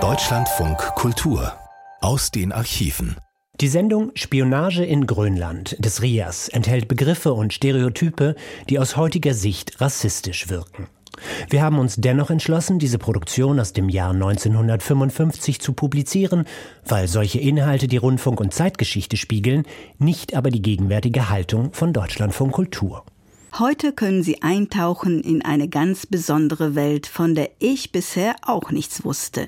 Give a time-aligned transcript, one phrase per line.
[0.00, 1.52] Deutschlandfunk Kultur
[2.00, 3.14] aus den Archiven.
[3.60, 8.34] Die Sendung Spionage in Grönland des RIAS enthält Begriffe und Stereotype,
[8.68, 10.88] die aus heutiger Sicht rassistisch wirken.
[11.48, 16.46] Wir haben uns dennoch entschlossen, diese Produktion aus dem Jahr 1955 zu publizieren,
[16.84, 19.66] weil solche Inhalte die Rundfunk- und Zeitgeschichte spiegeln,
[19.98, 23.04] nicht aber die gegenwärtige Haltung von Deutschlandfunk Kultur.
[23.60, 29.04] Heute können Sie eintauchen in eine ganz besondere Welt, von der ich bisher auch nichts
[29.04, 29.46] wusste.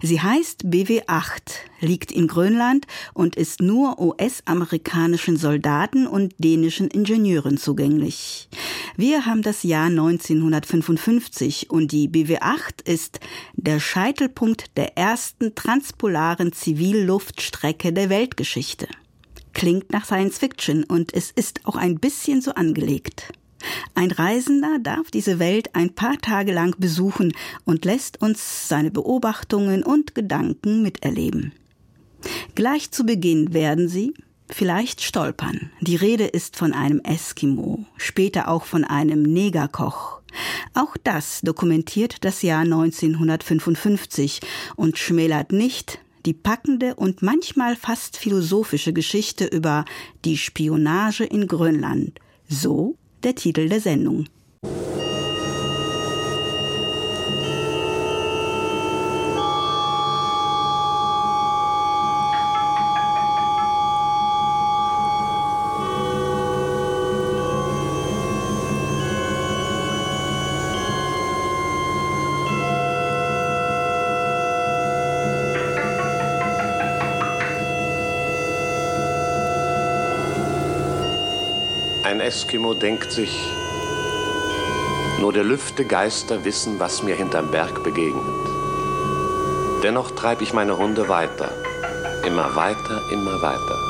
[0.00, 1.40] Sie heißt BW8,
[1.80, 8.48] liegt in Grönland und ist nur US-amerikanischen Soldaten und dänischen Ingenieuren zugänglich.
[8.96, 13.18] Wir haben das Jahr 1955 und die BW8 ist
[13.54, 18.86] der Scheitelpunkt der ersten transpolaren Zivilluftstrecke der Weltgeschichte.
[19.52, 23.32] Klingt nach Science Fiction und es ist auch ein bisschen so angelegt.
[23.94, 27.32] Ein Reisender darf diese Welt ein paar Tage lang besuchen
[27.64, 31.52] und lässt uns seine Beobachtungen und Gedanken miterleben.
[32.54, 34.14] Gleich zu Beginn werden Sie
[34.50, 35.70] vielleicht stolpern.
[35.80, 40.20] Die Rede ist von einem Eskimo, später auch von einem Negerkoch.
[40.74, 44.40] Auch das dokumentiert das Jahr 1955
[44.76, 49.84] und schmälert nicht die packende und manchmal fast philosophische Geschichte über
[50.24, 52.18] die Spionage in Grönland.
[52.48, 54.26] So der Titel der Sendung.
[82.08, 83.38] Ein Eskimo denkt sich,
[85.20, 88.24] nur der Lüfte Geister wissen, was mir hinterm Berg begegnet.
[89.82, 91.52] Dennoch treibe ich meine Runde weiter,
[92.26, 93.87] immer weiter, immer weiter.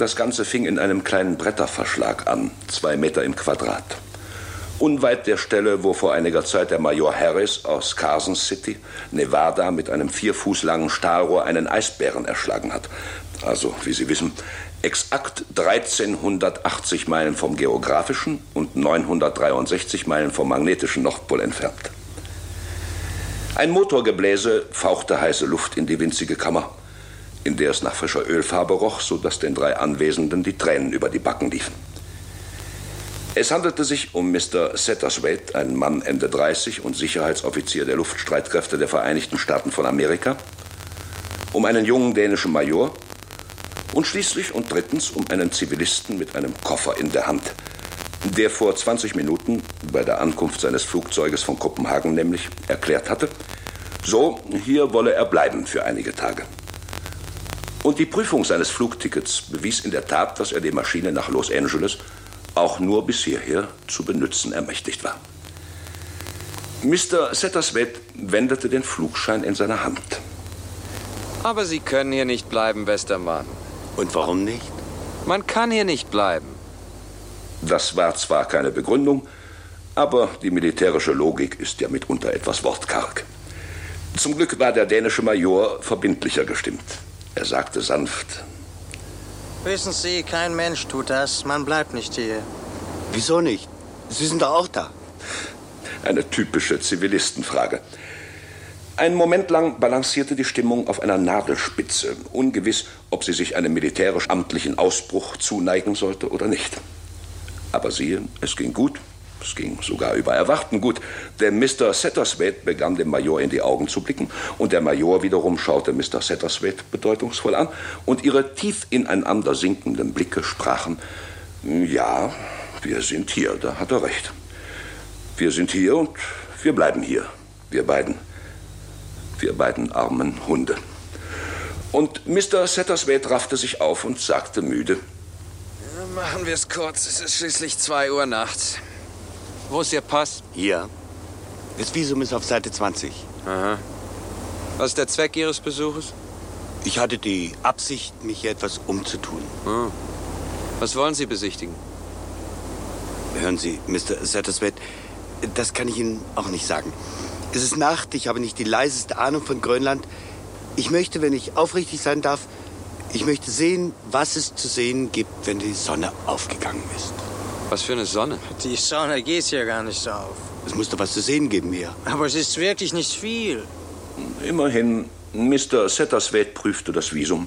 [0.00, 3.84] Das Ganze fing in einem kleinen Bretterverschlag an, zwei Meter im Quadrat.
[4.78, 8.78] Unweit der Stelle, wo vor einiger Zeit der Major Harris aus Carson City,
[9.10, 12.88] Nevada, mit einem vier Fuß langen Stahlrohr einen Eisbären erschlagen hat.
[13.42, 14.32] Also, wie Sie wissen,
[14.80, 21.90] exakt 1380 Meilen vom geografischen und 963 Meilen vom magnetischen Nordpol entfernt.
[23.54, 26.70] Ein Motorgebläse fauchte heiße Luft in die winzige Kammer
[27.44, 31.08] in der es nach frischer Ölfarbe roch, so dass den drei Anwesenden die Tränen über
[31.08, 31.72] die Backen liefen.
[33.34, 34.76] Es handelte sich um Mr.
[34.76, 40.36] Satterswaite, einen Mann Ende 30 und Sicherheitsoffizier der Luftstreitkräfte der Vereinigten Staaten von Amerika,
[41.52, 42.92] um einen jungen dänischen Major
[43.94, 47.42] und schließlich und drittens um einen Zivilisten mit einem Koffer in der Hand,
[48.36, 49.62] der vor 20 Minuten
[49.92, 53.28] bei der Ankunft seines Flugzeuges von Kopenhagen nämlich erklärt hatte,
[54.04, 56.42] so, hier wolle er bleiben für einige Tage.
[57.82, 61.50] Und die Prüfung seines Flugtickets bewies in der Tat, dass er die Maschine nach Los
[61.50, 61.96] Angeles
[62.54, 65.18] auch nur bis hierher zu benutzen ermächtigt war.
[66.82, 67.34] Mr.
[67.34, 70.20] Satterswaite wendete den Flugschein in seiner Hand.
[71.42, 73.46] Aber Sie können hier nicht bleiben, Westermann.
[73.96, 74.70] Und warum nicht?
[75.26, 76.46] Man kann hier nicht bleiben.
[77.62, 79.26] Das war zwar keine Begründung,
[79.94, 83.24] aber die militärische Logik ist ja mitunter etwas wortkarg.
[84.16, 86.82] Zum Glück war der dänische Major verbindlicher gestimmt.
[87.34, 88.44] Er sagte sanft.
[89.64, 91.44] Wissen Sie, kein Mensch tut das.
[91.44, 92.42] Man bleibt nicht hier.
[93.12, 93.68] Wieso nicht?
[94.08, 94.90] Sie sind doch auch da.
[96.02, 97.80] Eine typische Zivilistenfrage.
[98.96, 104.78] Einen Moment lang balancierte die Stimmung auf einer Nadelspitze, ungewiss, ob sie sich einem militärisch-amtlichen
[104.78, 106.76] Ausbruch zuneigen sollte oder nicht.
[107.72, 109.00] Aber siehe, es ging gut.
[109.42, 111.00] Es ging sogar über Erwarten gut,
[111.40, 111.94] denn Mr.
[111.94, 116.20] Satterswaite begann dem Major in die Augen zu blicken und der Major wiederum schaute Mr.
[116.20, 117.68] Satterswaite bedeutungsvoll an
[118.04, 120.98] und ihre tief ineinander sinkenden Blicke sprachen,
[121.62, 122.32] ja,
[122.82, 124.32] wir sind hier, da hat er recht.
[125.36, 126.10] Wir sind hier und
[126.62, 127.26] wir bleiben hier,
[127.70, 128.16] wir beiden,
[129.38, 130.76] wir beiden armen Hunde.
[131.92, 132.66] Und Mr.
[132.66, 134.98] Satterswaite raffte sich auf und sagte müde,
[136.14, 138.78] Machen wir es kurz, es ist schließlich zwei Uhr nachts.
[139.70, 140.42] Wo ist Ihr Pass?
[140.52, 140.88] Hier.
[141.78, 143.12] Das Visum ist auf Seite 20.
[143.46, 143.78] Aha.
[144.78, 146.12] Was ist der Zweck Ihres Besuches?
[146.82, 149.42] Ich hatte die Absicht, mich hier etwas umzutun.
[149.64, 149.92] Hm.
[150.80, 151.72] Was wollen Sie besichtigen?
[153.38, 154.24] Hören Sie, Mr.
[154.24, 154.80] Satterswaite,
[155.54, 156.92] Das kann ich Ihnen auch nicht sagen.
[157.52, 160.04] Es ist Nacht, ich habe nicht die leiseste Ahnung von Grönland.
[160.74, 162.40] Ich möchte, wenn ich aufrichtig sein darf,
[163.12, 167.29] ich möchte sehen, was es zu sehen gibt, wenn die Sonne aufgegangen ist.
[167.70, 168.36] Was für eine Sonne?
[168.64, 170.34] Die Sonne geht hier gar nicht auf.
[170.66, 171.94] Es muss doch was zu sehen geben hier.
[172.04, 173.62] Aber es ist wirklich nicht viel.
[174.42, 175.88] Immerhin, Mr.
[175.88, 177.46] Setterswade prüfte das Visum.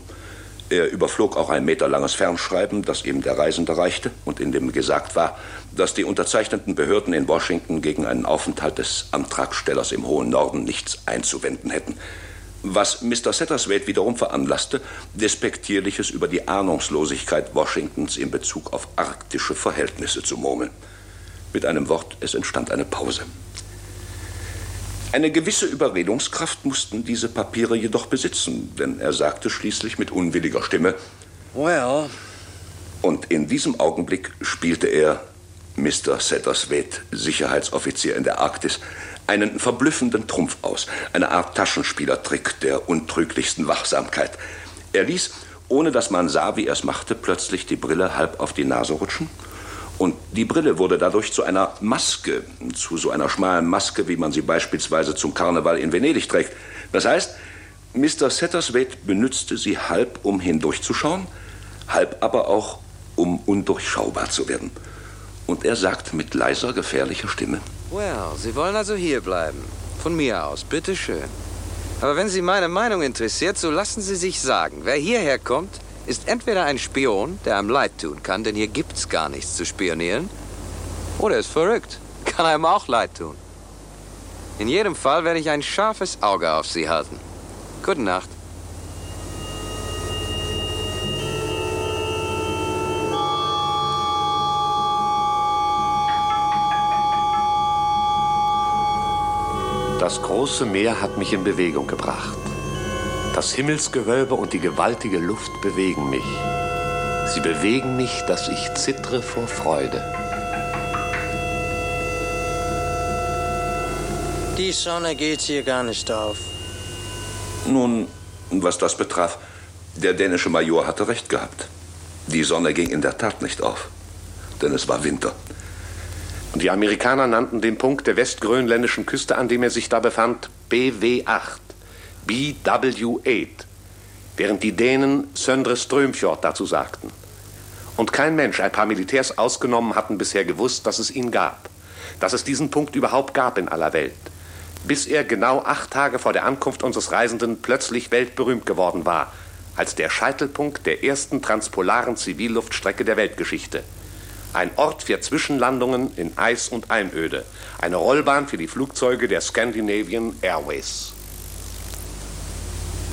[0.70, 5.18] Er überflog auch ein meterlanges Fernschreiben, das ihm der Reisende reichte und in dem gesagt
[5.18, 5.38] war,
[5.76, 11.00] dass die unterzeichneten Behörden in Washington gegen einen Aufenthalt des Antragstellers im hohen Norden nichts
[11.06, 11.98] einzuwenden hätten.
[12.64, 13.34] Was Mr.
[13.34, 14.80] Setterswade wiederum veranlasste,
[15.14, 20.72] Despektierliches über die Ahnungslosigkeit Washingtons in Bezug auf arktische Verhältnisse zu murmeln.
[21.52, 23.26] Mit einem Wort, es entstand eine Pause.
[25.12, 30.96] Eine gewisse Überredungskraft mussten diese Papiere jedoch besitzen, denn er sagte schließlich mit unwilliger Stimme,
[31.54, 32.10] Well.
[33.02, 35.22] Und in diesem Augenblick spielte er,
[35.76, 36.20] Mr.
[36.20, 38.80] Setterswade, Sicherheitsoffizier in der Arktis,
[39.28, 44.38] einen verblüffenden Trumpf aus, eine Art Taschenspielertrick der untrüglichsten Wachsamkeit.
[44.92, 45.32] Er ließ,
[45.70, 48.94] ohne dass man sah, wie er es machte, plötzlich die Brille halb auf die Nase
[48.94, 49.30] rutschen
[49.98, 52.44] und die Brille wurde dadurch zu einer Maske,
[52.74, 56.52] zu so einer schmalen Maske, wie man sie beispielsweise zum Karneval in Venedig trägt.
[56.92, 57.36] Das heißt,
[57.94, 58.30] Mr.
[58.30, 61.28] Setterswade benützte sie halb, um hindurchzuschauen,
[61.88, 62.80] halb aber auch,
[63.16, 64.72] um undurchschaubar zu werden.
[65.46, 67.62] Und er sagt mit leiser, gefährlicher Stimme:
[67.94, 69.64] Well, Sie wollen also hier bleiben.
[70.02, 71.30] Von mir aus, bitteschön.
[72.02, 76.28] Aber wenn Sie meine Meinung interessiert, so lassen Sie sich sagen, wer hierher kommt, ist
[76.28, 80.28] entweder ein Spion, der einem leid tun kann, denn hier gibt's gar nichts zu spionieren,
[81.20, 83.36] oder ist verrückt, kann einem auch leid tun.
[84.58, 87.20] In jedem Fall werde ich ein scharfes Auge auf Sie halten.
[87.86, 88.30] Gute Nacht.
[100.14, 102.38] Das große Meer hat mich in Bewegung gebracht.
[103.34, 106.30] Das Himmelsgewölbe und die gewaltige Luft bewegen mich.
[107.34, 110.04] Sie bewegen mich, dass ich zittre vor Freude.
[114.56, 116.38] Die Sonne geht hier gar nicht auf.
[117.66, 118.08] Nun,
[118.52, 119.40] was das betraf,
[119.96, 121.68] der dänische Major hatte recht gehabt.
[122.28, 123.88] Die Sonne ging in der Tat nicht auf,
[124.62, 125.34] denn es war Winter.
[126.54, 130.50] Und die Amerikaner nannten den Punkt der westgrönländischen Küste, an dem er sich da befand,
[130.70, 131.60] BW8.
[132.28, 133.48] BW8,
[134.38, 137.12] während die Dänen Söndre Strömfjord dazu sagten.
[137.98, 141.70] Und kein Mensch, ein paar Militärs ausgenommen, hatten bisher gewusst, dass es ihn gab,
[142.20, 144.14] dass es diesen Punkt überhaupt gab in aller Welt,
[144.86, 149.34] bis er genau acht Tage vor der Ankunft unseres Reisenden plötzlich weltberühmt geworden war,
[149.76, 153.84] als der Scheitelpunkt der ersten transpolaren Zivilluftstrecke der Weltgeschichte.
[154.54, 157.44] Ein Ort für Zwischenlandungen in Eis und Einöde,
[157.82, 161.14] eine Rollbahn für die Flugzeuge der Scandinavian Airways.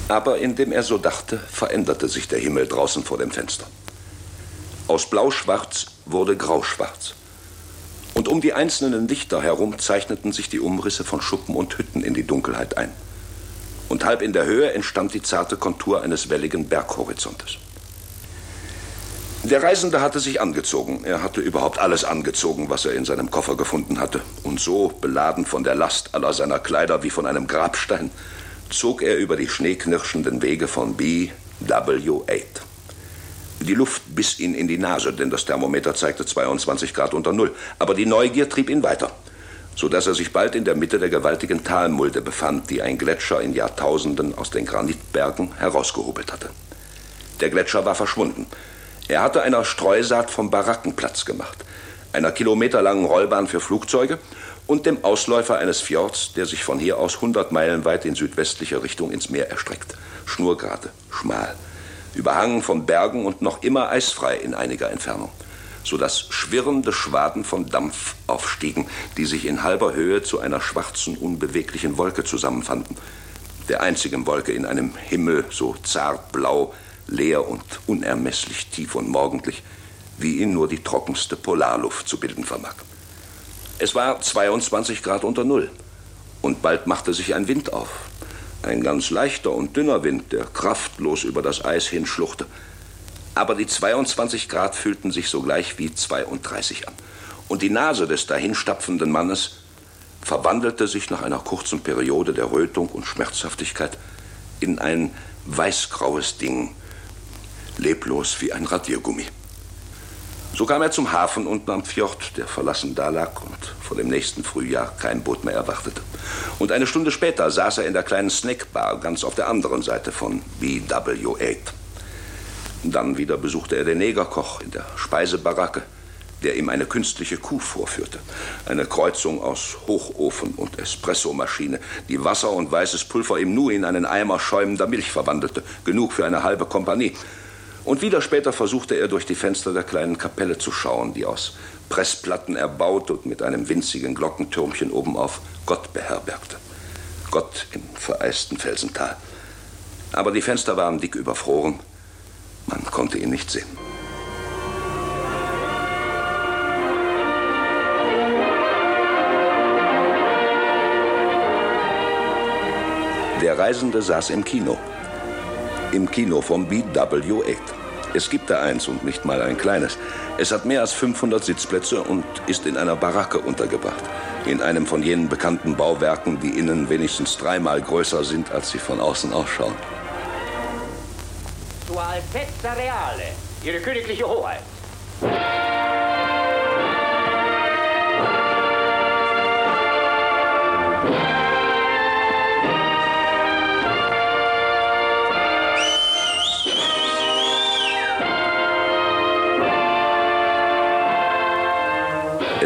[0.08, 3.66] Aber indem er so dachte, veränderte sich der Himmel draußen vor dem Fenster.
[4.87, 7.14] Aus blauschwarz wurde grauschwarz.
[8.12, 12.12] Und um die einzelnen Lichter herum zeichneten sich die Umrisse von Schuppen und Hütten in
[12.12, 12.92] die Dunkelheit ein.
[13.88, 17.56] Und halb in der Höhe entstand die zarte Kontur eines welligen Berghorizontes.
[19.42, 21.02] Der Reisende hatte sich angezogen.
[21.04, 24.20] Er hatte überhaupt alles angezogen, was er in seinem Koffer gefunden hatte.
[24.42, 28.11] Und so, beladen von der Last aller seiner Kleider wie von einem Grabstein,
[28.68, 31.32] zog er über die schneeknirschenden Wege von BW8.
[33.61, 37.54] Die Luft biss ihn in die Nase, denn das Thermometer zeigte 22 Grad unter Null.
[37.78, 39.11] Aber die Neugier trieb ihn weiter,
[39.75, 43.40] so dass er sich bald in der Mitte der gewaltigen Talmulde befand, die ein Gletscher
[43.40, 46.50] in Jahrtausenden aus den Granitbergen herausgehobelt hatte.
[47.40, 48.47] Der Gletscher war verschwunden.
[49.11, 51.64] Er hatte einer Streusaat vom Barackenplatz gemacht,
[52.12, 54.21] einer kilometerlangen Rollbahn für Flugzeuge
[54.69, 58.85] und dem Ausläufer eines Fjords, der sich von hier aus 100 Meilen weit in südwestlicher
[58.85, 59.97] Richtung ins Meer erstreckt.
[60.26, 61.57] Schnurgerade, schmal,
[62.14, 65.33] überhangen von Bergen und noch immer eisfrei in einiger Entfernung,
[65.83, 68.87] so dass schwirrende Schwaden von Dampf aufstiegen,
[69.17, 72.97] die sich in halber Höhe zu einer schwarzen, unbeweglichen Wolke zusammenfanden.
[73.69, 76.73] Der einzigen Wolke in einem Himmel so zart blau,
[77.07, 79.62] leer und unermesslich tief und morgendlich,
[80.19, 82.75] wie ihn nur die trockenste Polarluft zu bilden vermag.
[83.78, 85.71] Es war 22 Grad unter Null.
[86.42, 87.88] Und bald machte sich ein Wind auf.
[88.62, 92.47] Ein ganz leichter und dünner Wind, der kraftlos über das Eis hinschluchte.
[93.35, 96.95] Aber die 22 Grad fühlten sich sogleich wie 32 an.
[97.49, 99.61] Und die Nase des dahinstapfenden Mannes
[100.21, 103.97] verwandelte sich nach einer kurzen Periode der Rötung und Schmerzhaftigkeit
[104.61, 105.11] in ein
[105.47, 106.75] weißgraues Ding,
[107.80, 109.26] leblos wie ein Radiergummi.
[110.54, 114.44] So kam er zum Hafen unten am Fjord, der verlassen dalag und vor dem nächsten
[114.44, 116.02] Frühjahr kein Boot mehr erwartete.
[116.58, 120.12] Und eine Stunde später saß er in der kleinen Snackbar ganz auf der anderen Seite
[120.12, 121.56] von BW8.
[122.82, 125.82] Dann wieder besuchte er den Negerkoch in der Speisebaracke,
[126.42, 128.18] der ihm eine künstliche Kuh vorführte.
[128.66, 134.06] Eine Kreuzung aus Hochofen und Espressomaschine, die Wasser und weißes Pulver ihm nur in einen
[134.06, 135.62] Eimer schäumender Milch verwandelte.
[135.84, 137.14] Genug für eine halbe Kompanie.
[137.84, 141.56] Und wieder später versuchte er durch die Fenster der kleinen Kapelle zu schauen, die aus
[141.88, 146.56] Pressplatten erbaut und mit einem winzigen Glockentürmchen obenauf Gott beherbergte.
[147.30, 149.16] Gott im vereisten Felsental.
[150.12, 151.80] Aber die Fenster waren dick überfroren.
[152.66, 153.66] Man konnte ihn nicht sehen.
[163.40, 164.78] Der Reisende saß im Kino.
[165.92, 167.56] Im Kino vom BW8.
[168.14, 169.99] Es gibt da eins und nicht mal ein kleines.
[170.38, 174.02] Es hat mehr als 500 Sitzplätze und ist in einer Baracke untergebracht.
[174.47, 179.00] In einem von jenen bekannten Bauwerken, die innen wenigstens dreimal größer sind, als sie von
[179.00, 179.75] außen ausschauen.
[181.88, 183.32] Sua Altezza Reale,
[183.64, 184.62] Ihre königliche Hoheit.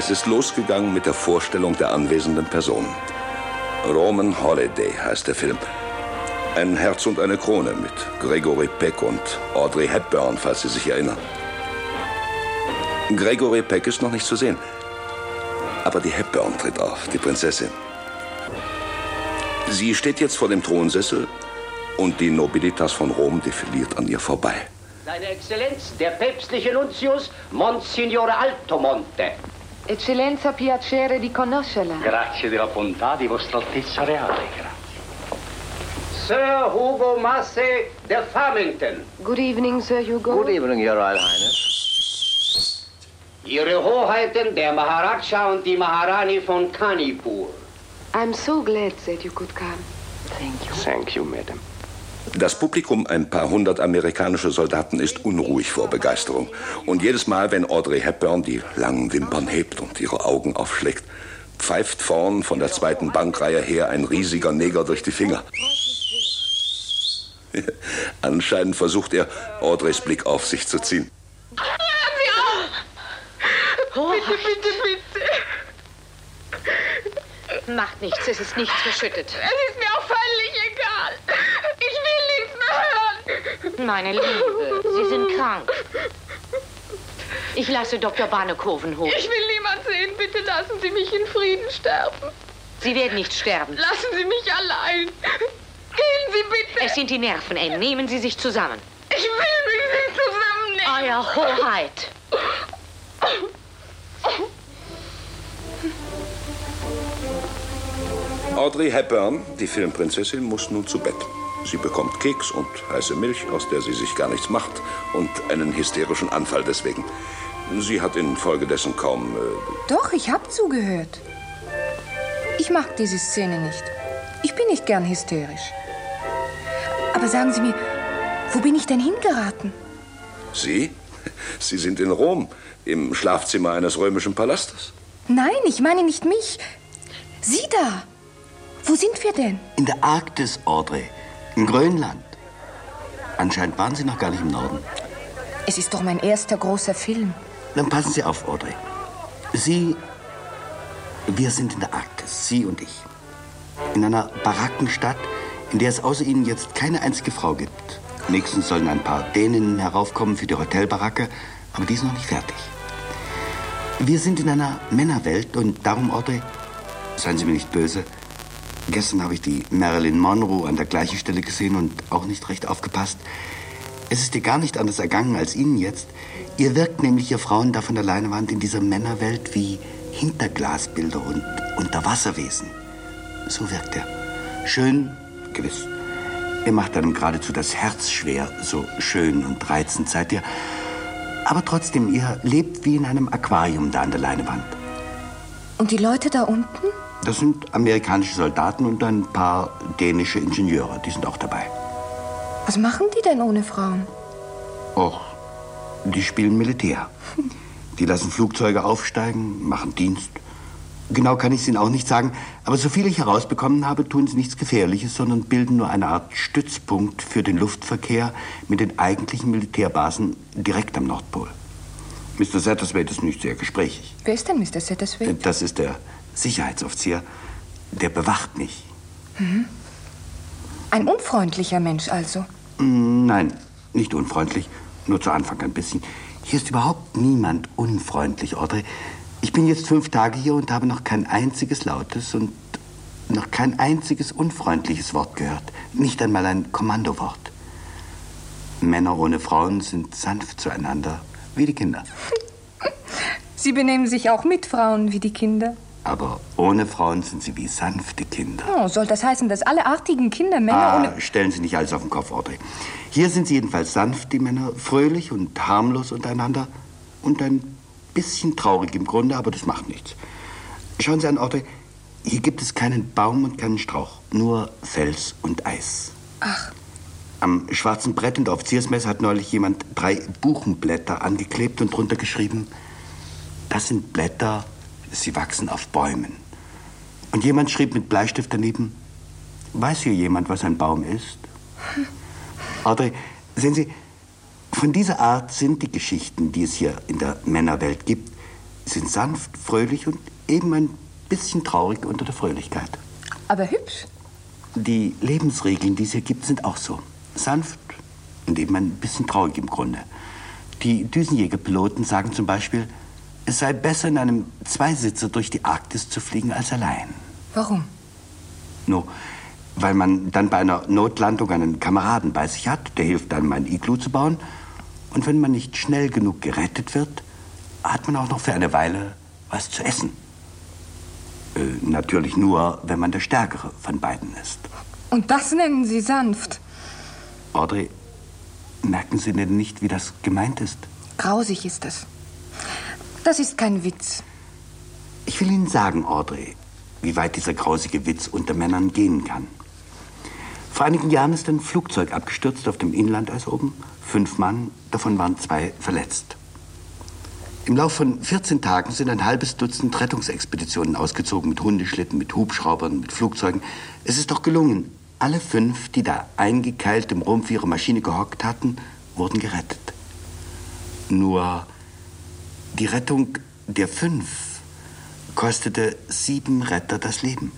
[0.04, 2.94] Es ist losgegangen mit der Vorstellung der anwesenden Personen.
[3.86, 5.56] Roman Holiday heißt der Film.
[6.56, 9.22] Ein Herz und eine Krone mit Gregory Peck und
[9.54, 11.16] Audrey Hepburn, falls Sie sich erinnern.
[13.16, 14.58] Gregory Peck ist noch nicht zu sehen.
[15.84, 17.70] Aber die Hepburn tritt auf, die Prinzessin.
[19.70, 21.26] Sie steht jetzt vor dem Thronsessel
[21.96, 24.54] und die Nobilitas von Rom defiliert an ihr vorbei.
[25.06, 29.32] Seine Exzellenz, der päpstliche Nuntius, Monsignore Altomonte.
[29.86, 31.96] Eccellenza, piacere di conoscerla.
[31.96, 34.48] Grazie della bontà di Vostra Altezza Reale.
[34.56, 34.82] Grazie.
[36.10, 39.04] Sir Hugo Masse der Farmington.
[39.18, 40.36] Good evening, Sir Hugo.
[40.36, 42.86] Good evening, Your Royal Highness.
[43.44, 47.50] Ihre Hoheiten, der Maharaja und die Maharani von Kanipur.
[48.14, 49.84] I'm so glad that you could come.
[50.38, 50.74] Thank you.
[50.76, 51.60] Thank you, Madam.
[52.36, 56.48] Das Publikum, ein paar hundert amerikanische Soldaten, ist unruhig vor Begeisterung.
[56.84, 61.04] Und jedes Mal, wenn Audrey Hepburn die langen Wimpern hebt und ihre Augen aufschlägt,
[61.58, 65.44] pfeift vorn von der zweiten Bankreihe her ein riesiger Neger durch die Finger.
[68.22, 69.28] Anscheinend versucht er,
[69.60, 71.10] Audreys Blick auf sich zu ziehen.
[73.94, 75.24] Bitte, bitte, bitte.
[77.72, 79.26] Macht nichts, es ist nichts verschüttet.
[79.28, 81.12] Es ist mir auch völlig egal.
[81.78, 83.18] Ich will nichts mehr hören.
[83.78, 85.70] Meine Liebe, Sie sind krank.
[87.56, 88.26] Ich lasse Dr.
[88.26, 89.06] Barnekoven hoch.
[89.06, 90.10] Ich will niemand sehen.
[90.16, 92.30] Bitte lassen Sie mich in Frieden sterben.
[92.80, 93.76] Sie werden nicht sterben.
[93.76, 95.06] Lassen Sie mich allein.
[95.06, 96.84] Gehen Sie bitte.
[96.84, 97.78] Es sind die Nerven, Anne.
[97.78, 98.78] Nehmen Sie sich zusammen.
[99.10, 99.28] Ich will
[99.66, 101.04] mich nicht zusammennehmen.
[101.04, 102.08] Euer Hoheit.
[108.56, 111.14] Audrey Hepburn, die Filmprinzessin, muss nun zu Bett.
[111.64, 115.74] Sie bekommt Keks und heiße Milch, aus der sie sich gar nichts macht, und einen
[115.74, 117.04] hysterischen Anfall deswegen.
[117.78, 119.34] Sie hat infolgedessen kaum.
[119.36, 119.40] Äh,
[119.88, 121.20] Doch, ich hab zugehört.
[122.58, 123.82] Ich mag diese Szene nicht.
[124.42, 125.72] Ich bin nicht gern hysterisch.
[127.14, 127.74] Aber sagen Sie mir,
[128.52, 129.72] wo bin ich denn hingeraten?
[130.52, 130.90] Sie?
[131.58, 132.48] Sie sind in Rom,
[132.84, 134.92] im Schlafzimmer eines römischen Palastes.
[135.26, 136.58] Nein, ich meine nicht mich.
[137.40, 138.02] Sie da.
[138.84, 139.58] Wo sind wir denn?
[139.78, 141.04] In der Arktis, Audrey.
[141.56, 142.24] In Grönland.
[143.38, 144.78] Anscheinend waren Sie noch gar nicht im Norden.
[145.66, 147.32] Es ist doch mein erster großer Film.
[147.74, 148.74] Dann passen Sie auf, Audrey.
[149.52, 149.96] Sie.
[151.26, 153.02] Wir sind in der Arktis, Sie und ich.
[153.94, 155.16] In einer Barackenstadt,
[155.72, 158.00] in der es außer Ihnen jetzt keine einzige Frau gibt.
[158.28, 161.28] Nächstens sollen ein paar Däninnen heraufkommen für die Hotelbaracke,
[161.72, 162.56] aber die ist noch nicht fertig.
[164.00, 166.42] Wir sind in einer Männerwelt und darum, Audrey,
[167.16, 168.04] seien Sie mir nicht böse.
[168.90, 172.68] Gestern habe ich die Marilyn Monroe an der gleichen Stelle gesehen und auch nicht recht
[172.68, 173.18] aufgepasst.
[174.10, 176.06] Es ist dir gar nicht anders ergangen als Ihnen jetzt.
[176.58, 179.78] Ihr wirkt nämlich, ihr Frauen, da von der Leinwand in dieser Männerwelt wie
[180.12, 181.42] Hinterglasbilder und
[181.78, 182.68] Unterwasserwesen.
[183.48, 184.06] So wirkt er.
[184.66, 185.10] Schön,
[185.52, 185.86] gewiss.
[186.66, 190.42] Ihr macht einem geradezu das Herz schwer, so schön und reizend seid ihr.
[191.46, 194.64] Aber trotzdem, ihr lebt wie in einem Aquarium da an der Leinewand.
[195.76, 196.86] Und die Leute da unten?
[197.24, 201.00] Das sind amerikanische Soldaten und ein paar dänische Ingenieure.
[201.04, 201.64] Die sind auch dabei.
[202.66, 204.06] Was machen die denn ohne Frauen?
[204.94, 205.20] Och,
[206.04, 207.08] die spielen Militär.
[207.98, 210.30] Die lassen Flugzeuge aufsteigen, machen Dienst.
[211.10, 212.32] Genau kann ich es Ihnen auch nicht sagen,
[212.64, 217.22] aber soviel ich herausbekommen habe, tun sie nichts Gefährliches, sondern bilden nur eine Art Stützpunkt
[217.22, 218.32] für den Luftverkehr
[218.68, 221.48] mit den eigentlichen Militärbasen direkt am Nordpol.
[222.38, 222.58] Mr.
[222.58, 224.14] Satterthwaite ist nicht sehr gesprächig.
[224.24, 224.80] Wer ist denn Mr.
[224.80, 225.34] Satterthwaite?
[225.34, 225.96] Das ist der
[226.34, 227.22] Sicherheitsoffizier.
[227.92, 228.84] Der bewacht mich.
[229.38, 229.66] Mhm.
[230.90, 232.44] Ein unfreundlicher Mensch also?
[232.78, 233.52] Nein,
[233.92, 234.68] nicht unfreundlich.
[235.06, 236.02] Nur zu Anfang ein bisschen.
[236.44, 238.84] Hier ist überhaupt niemand unfreundlich, Audrey.
[239.40, 242.52] Ich bin jetzt fünf Tage hier und habe noch kein einziges lautes und
[243.28, 245.64] noch kein einziges unfreundliches Wort gehört.
[245.92, 247.52] Nicht einmal ein Kommandowort.
[248.80, 251.20] Männer ohne Frauen sind sanft zueinander,
[251.56, 252.04] wie die Kinder.
[253.56, 255.76] Sie benehmen sich auch mit Frauen wie die Kinder.
[256.04, 258.64] Aber ohne Frauen sind sie wie sanfte Kinder.
[258.78, 261.20] Oh, soll das heißen, dass alle artigen Kinder Männer Ah, ohne...
[261.20, 262.58] stellen Sie nicht alles auf den Kopf, Audrey.
[263.10, 266.68] Hier sind sie jedenfalls sanft, die Männer, fröhlich und harmlos untereinander
[267.22, 267.62] und ein
[268.12, 270.14] bisschen traurig im Grunde, aber das macht nichts.
[271.00, 271.64] Schauen Sie an, Audrey,
[272.22, 276.12] hier gibt es keinen Baum und keinen Strauch, nur Fels und Eis.
[276.40, 276.70] Ach,
[277.40, 282.68] Am schwarzen Brett in der Offiziersmesse hat neulich jemand drei Buchenblätter angeklebt und drunter geschrieben,
[283.70, 284.64] das sind Blätter,
[285.22, 286.32] sie wachsen auf Bäumen.
[287.32, 288.94] Und jemand schrieb mit Bleistift daneben,
[289.72, 291.38] weiß hier jemand, was ein Baum ist?
[292.84, 293.12] Audrey,
[293.56, 293.88] sehen Sie,
[294.72, 298.30] von dieser Art sind die Geschichten, die es hier in der Männerwelt gibt,
[298.86, 300.18] sind sanft, fröhlich und
[300.48, 300.90] eben ein
[301.28, 302.90] bisschen traurig unter der Fröhlichkeit.
[303.48, 304.06] aber hübsch.
[304.74, 307.00] Die Lebensregeln, die es hier gibt, sind auch so.
[307.36, 307.78] Sanft
[308.46, 309.98] und eben ein bisschen traurig im Grunde.
[310.82, 312.88] Die Düsenjägerpiloten sagen zum Beispiel,
[313.46, 317.08] es sei besser, in einem Zweisitzer durch die Arktis zu fliegen als allein.
[317.54, 317.84] Warum?
[318.86, 319.06] No,
[319.76, 323.66] weil man dann bei einer Notlandung einen Kameraden bei sich hat, der hilft einem ein
[323.66, 324.38] Iglu zu bauen.
[325.10, 327.22] Und wenn man nicht schnell genug gerettet wird,
[327.82, 329.14] hat man auch noch für eine Weile
[329.50, 330.10] was zu essen.
[331.54, 334.58] Äh, natürlich nur, wenn man der Stärkere von beiden ist.
[335.10, 336.60] Und das nennen Sie sanft.
[337.52, 337.88] Audrey,
[338.82, 340.78] merken Sie denn nicht, wie das gemeint ist?
[341.18, 342.06] Grausig ist das.
[343.24, 344.22] Das ist kein Witz.
[345.24, 346.54] Ich will Ihnen sagen, Audrey,
[347.00, 349.46] wie weit dieser grausige Witz unter Männern gehen kann.
[350.70, 353.72] Vor einigen Jahren ist ein Flugzeug abgestürzt auf dem Inlandeis oben.
[354.06, 356.36] Fünf Mann, davon waren zwei verletzt.
[357.64, 363.00] Im Lauf von 14 Tagen sind ein halbes Dutzend Rettungsexpeditionen ausgezogen mit Hundeschlitten, mit Hubschraubern,
[363.00, 363.62] mit Flugzeugen.
[364.04, 364.94] Es ist doch gelungen.
[365.18, 368.76] Alle fünf, die da eingekeilt im Rumpf ihrer Maschine gehockt hatten,
[369.16, 369.94] wurden gerettet.
[371.08, 371.66] Nur
[372.78, 374.60] die Rettung der fünf
[375.34, 377.52] kostete sieben Retter das Leben.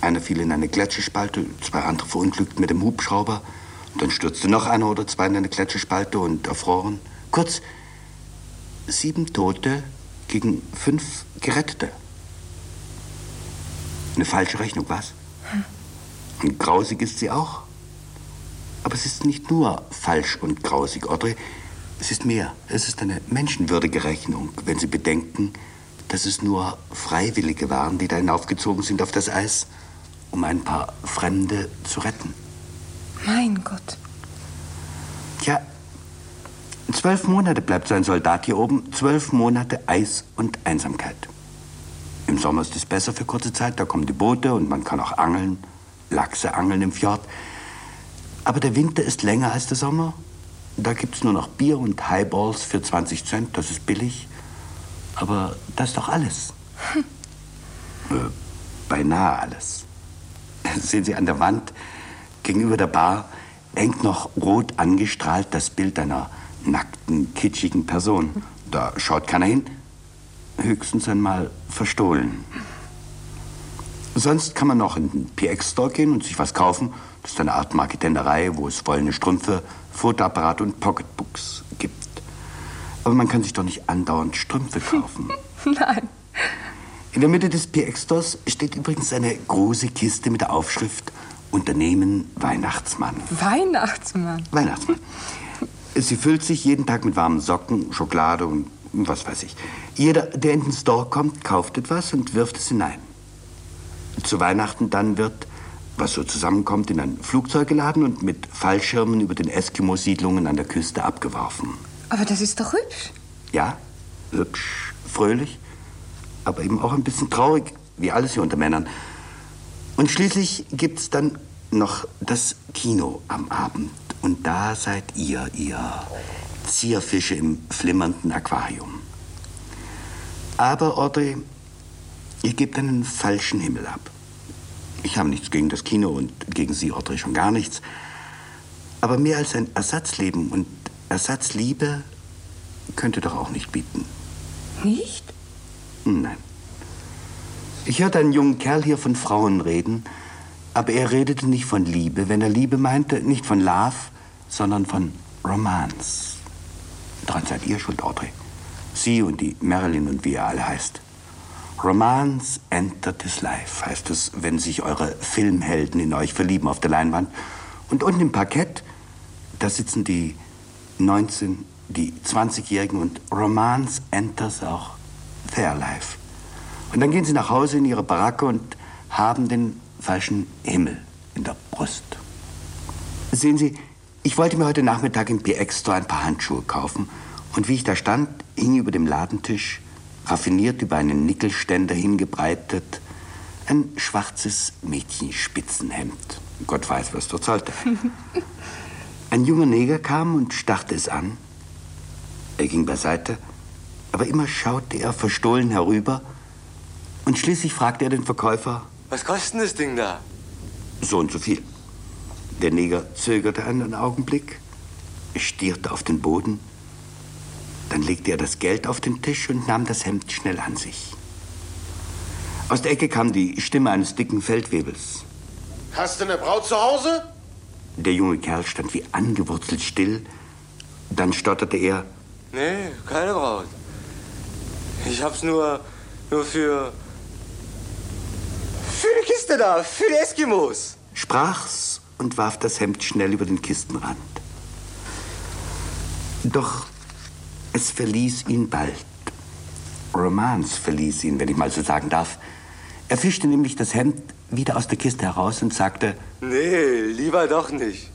[0.00, 3.42] Einer fiel in eine Gletscherspalte, zwei andere verunglückten mit dem Hubschrauber.
[3.94, 7.00] Und dann stürzte noch einer oder zwei in eine Gletscherspalte und erfroren.
[7.30, 7.62] Kurz,
[8.86, 9.82] sieben Tote
[10.28, 11.90] gegen fünf Gerettete.
[14.14, 15.12] Eine falsche Rechnung, was?
[16.42, 17.62] Und grausig ist sie auch.
[18.84, 21.34] Aber es ist nicht nur falsch und grausig, Audrey.
[21.98, 22.52] Es ist mehr.
[22.68, 25.52] Es ist eine menschenwürdige Rechnung, wenn Sie bedenken,
[26.08, 29.66] dass es nur Freiwillige waren, die da hinaufgezogen sind auf das Eis,
[30.30, 32.34] um ein paar Fremde zu retten.
[33.24, 33.96] Mein Gott.
[35.40, 35.60] Tja,
[36.92, 38.92] zwölf Monate bleibt so ein Soldat hier oben.
[38.92, 41.16] Zwölf Monate Eis und Einsamkeit.
[42.26, 43.80] Im Sommer ist es besser für kurze Zeit.
[43.80, 45.58] Da kommen die Boote und man kann auch angeln.
[46.10, 47.20] Lachse angeln im Fjord.
[48.44, 50.14] Aber der Winter ist länger als der Sommer.
[50.76, 53.56] Da gibt's nur noch Bier und Highballs für 20 Cent.
[53.56, 54.28] Das ist billig.
[55.14, 56.52] Aber das ist doch alles.
[58.08, 58.30] Äh,
[58.88, 59.84] beinahe alles.
[60.80, 61.72] Sehen Sie an der Wand
[62.44, 63.28] gegenüber der Bar
[63.74, 66.30] hängt noch rot angestrahlt das Bild einer
[66.64, 68.42] nackten, kitschigen Person.
[68.70, 69.66] Da schaut keiner hin.
[70.58, 72.44] Höchstens einmal verstohlen.
[74.14, 76.94] Sonst kann man noch in den PX-Store gehen und sich was kaufen.
[77.26, 82.22] Das ist eine Art Marketenderei, wo es wollene Strümpfe, Fotoapparat und Pocketbooks gibt.
[83.02, 85.32] Aber man kann sich doch nicht andauernd Strümpfe kaufen.
[85.64, 86.08] Nein.
[87.10, 91.10] In der Mitte des PX-Stores steht übrigens eine große Kiste mit der Aufschrift
[91.50, 93.16] Unternehmen Weihnachtsmann.
[93.30, 94.44] Weihnachtsmann.
[94.52, 95.00] Weihnachtsmann.
[95.96, 99.56] Sie füllt sich jeden Tag mit warmen Socken, Schokolade und was weiß ich.
[99.96, 103.00] Jeder, der in den Store kommt, kauft etwas und wirft es hinein.
[104.22, 105.48] Zu Weihnachten dann wird,
[105.98, 110.64] was so zusammenkommt, in ein Flugzeug geladen und mit Fallschirmen über den Eskimo-Siedlungen an der
[110.64, 111.74] Küste abgeworfen.
[112.08, 113.12] Aber das ist doch hübsch.
[113.52, 113.78] Ja,
[114.30, 115.58] hübsch, fröhlich,
[116.44, 118.86] aber eben auch ein bisschen traurig, wie alles hier unter Männern.
[119.96, 121.38] Und schließlich gibt's dann
[121.70, 123.90] noch das Kino am Abend.
[124.22, 125.78] Und da seid ihr, ihr
[126.66, 129.00] Zierfische im flimmernden Aquarium.
[130.56, 131.36] Aber, Audrey,
[132.42, 134.00] ihr gebt einen falschen Himmel ab.
[135.06, 137.80] Ich habe nichts gegen das Kino und gegen Sie, Audrey, schon gar nichts.
[139.00, 140.66] Aber mehr als ein Ersatzleben und
[141.08, 142.02] Ersatzliebe
[142.96, 144.04] könnt ihr doch auch nicht bieten.
[144.82, 145.22] Nicht?
[146.04, 146.36] Nein.
[147.84, 150.02] Ich hörte einen jungen Kerl hier von Frauen reden,
[150.74, 152.28] aber er redete nicht von Liebe.
[152.28, 153.94] Wenn er Liebe meinte, nicht von Love,
[154.48, 155.12] sondern von
[155.44, 156.34] Romance.
[157.26, 158.30] Daran seid ihr schuld, Audrey.
[158.92, 161.00] Sie und die Marilyn und wie ihr alle heißt.
[161.86, 166.90] Romance entered his life, heißt es, wenn sich eure Filmhelden in euch verlieben auf der
[166.90, 167.28] Leinwand.
[167.90, 168.82] Und unten im Parkett,
[169.60, 170.34] da sitzen die
[170.98, 174.96] 19, die 20-Jährigen und Romance enters auch
[175.54, 176.18] their life.
[176.92, 178.76] Und dann gehen sie nach Hause in ihre Baracke und
[179.10, 181.00] haben den falschen Himmel
[181.36, 182.02] in der Brust.
[183.30, 183.78] Sehen Sie,
[184.24, 187.08] ich wollte mir heute Nachmittag im PX Store ein paar Handschuhe kaufen.
[187.54, 189.80] Und wie ich da stand, hing über dem Ladentisch,
[190.26, 193.00] raffiniert über einen Nickelständer hingebreitet,
[193.66, 196.40] ein schwarzes Mädchenspitzenhemd.
[196.66, 197.72] Gott weiß, was dort sollte.
[199.30, 201.36] Ein junger Neger kam und starrte es an.
[202.58, 203.38] Er ging beiseite,
[204.12, 206.22] aber immer schaute er verstohlen herüber
[207.24, 210.20] und schließlich fragte er den Verkäufer, Was kostet denn das Ding da?
[211.02, 211.62] so und so viel.
[212.62, 214.60] Der Neger zögerte einen Augenblick,
[215.36, 216.58] stierte auf den Boden,
[217.88, 221.14] dann legte er das Geld auf den Tisch und nahm das Hemd schnell an sich.
[222.68, 225.24] Aus der Ecke kam die Stimme eines dicken Feldwebels.
[225.92, 227.22] Hast du eine Braut zu Hause?
[227.96, 230.26] Der junge Kerl stand wie angewurzelt still.
[231.10, 232.04] Dann stotterte er.
[232.52, 233.66] Nee, keine Braut.
[235.08, 235.80] Ich hab's nur,
[236.30, 236.92] nur für...
[238.90, 240.96] Für die Kiste da, für die Eskimos.
[241.14, 244.16] sprach's und warf das Hemd schnell über den Kistenrand.
[246.44, 246.86] Doch
[247.76, 249.04] es verließ ihn bald.
[250.14, 252.38] Romance verließ ihn, wenn ich mal so sagen darf.
[253.08, 257.70] Er fischte nämlich das Hemd wieder aus der Kiste heraus und sagte, Nee, lieber doch
[257.70, 258.10] nicht.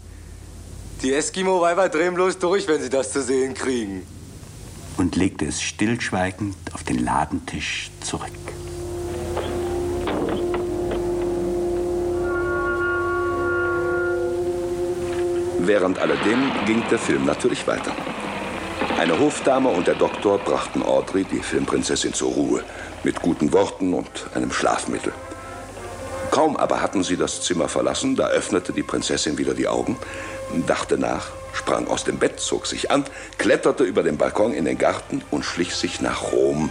[1.03, 4.01] Die Eskimo-Weiber drehen bloß durch, wenn sie das zu sehen kriegen.
[4.97, 8.29] und legte es stillschweigend auf den Ladentisch zurück.
[15.59, 17.91] Während alledem ging der Film natürlich weiter.
[19.01, 22.63] Eine Hofdame und der Doktor brachten Audrey, die Filmprinzessin, zur Ruhe,
[23.03, 25.11] mit guten Worten und einem Schlafmittel.
[26.29, 29.97] Kaum aber hatten sie das Zimmer verlassen, da öffnete die Prinzessin wieder die Augen,
[30.67, 33.03] dachte nach, sprang aus dem Bett, zog sich an,
[33.39, 36.69] kletterte über den Balkon in den Garten und schlich sich nach Rom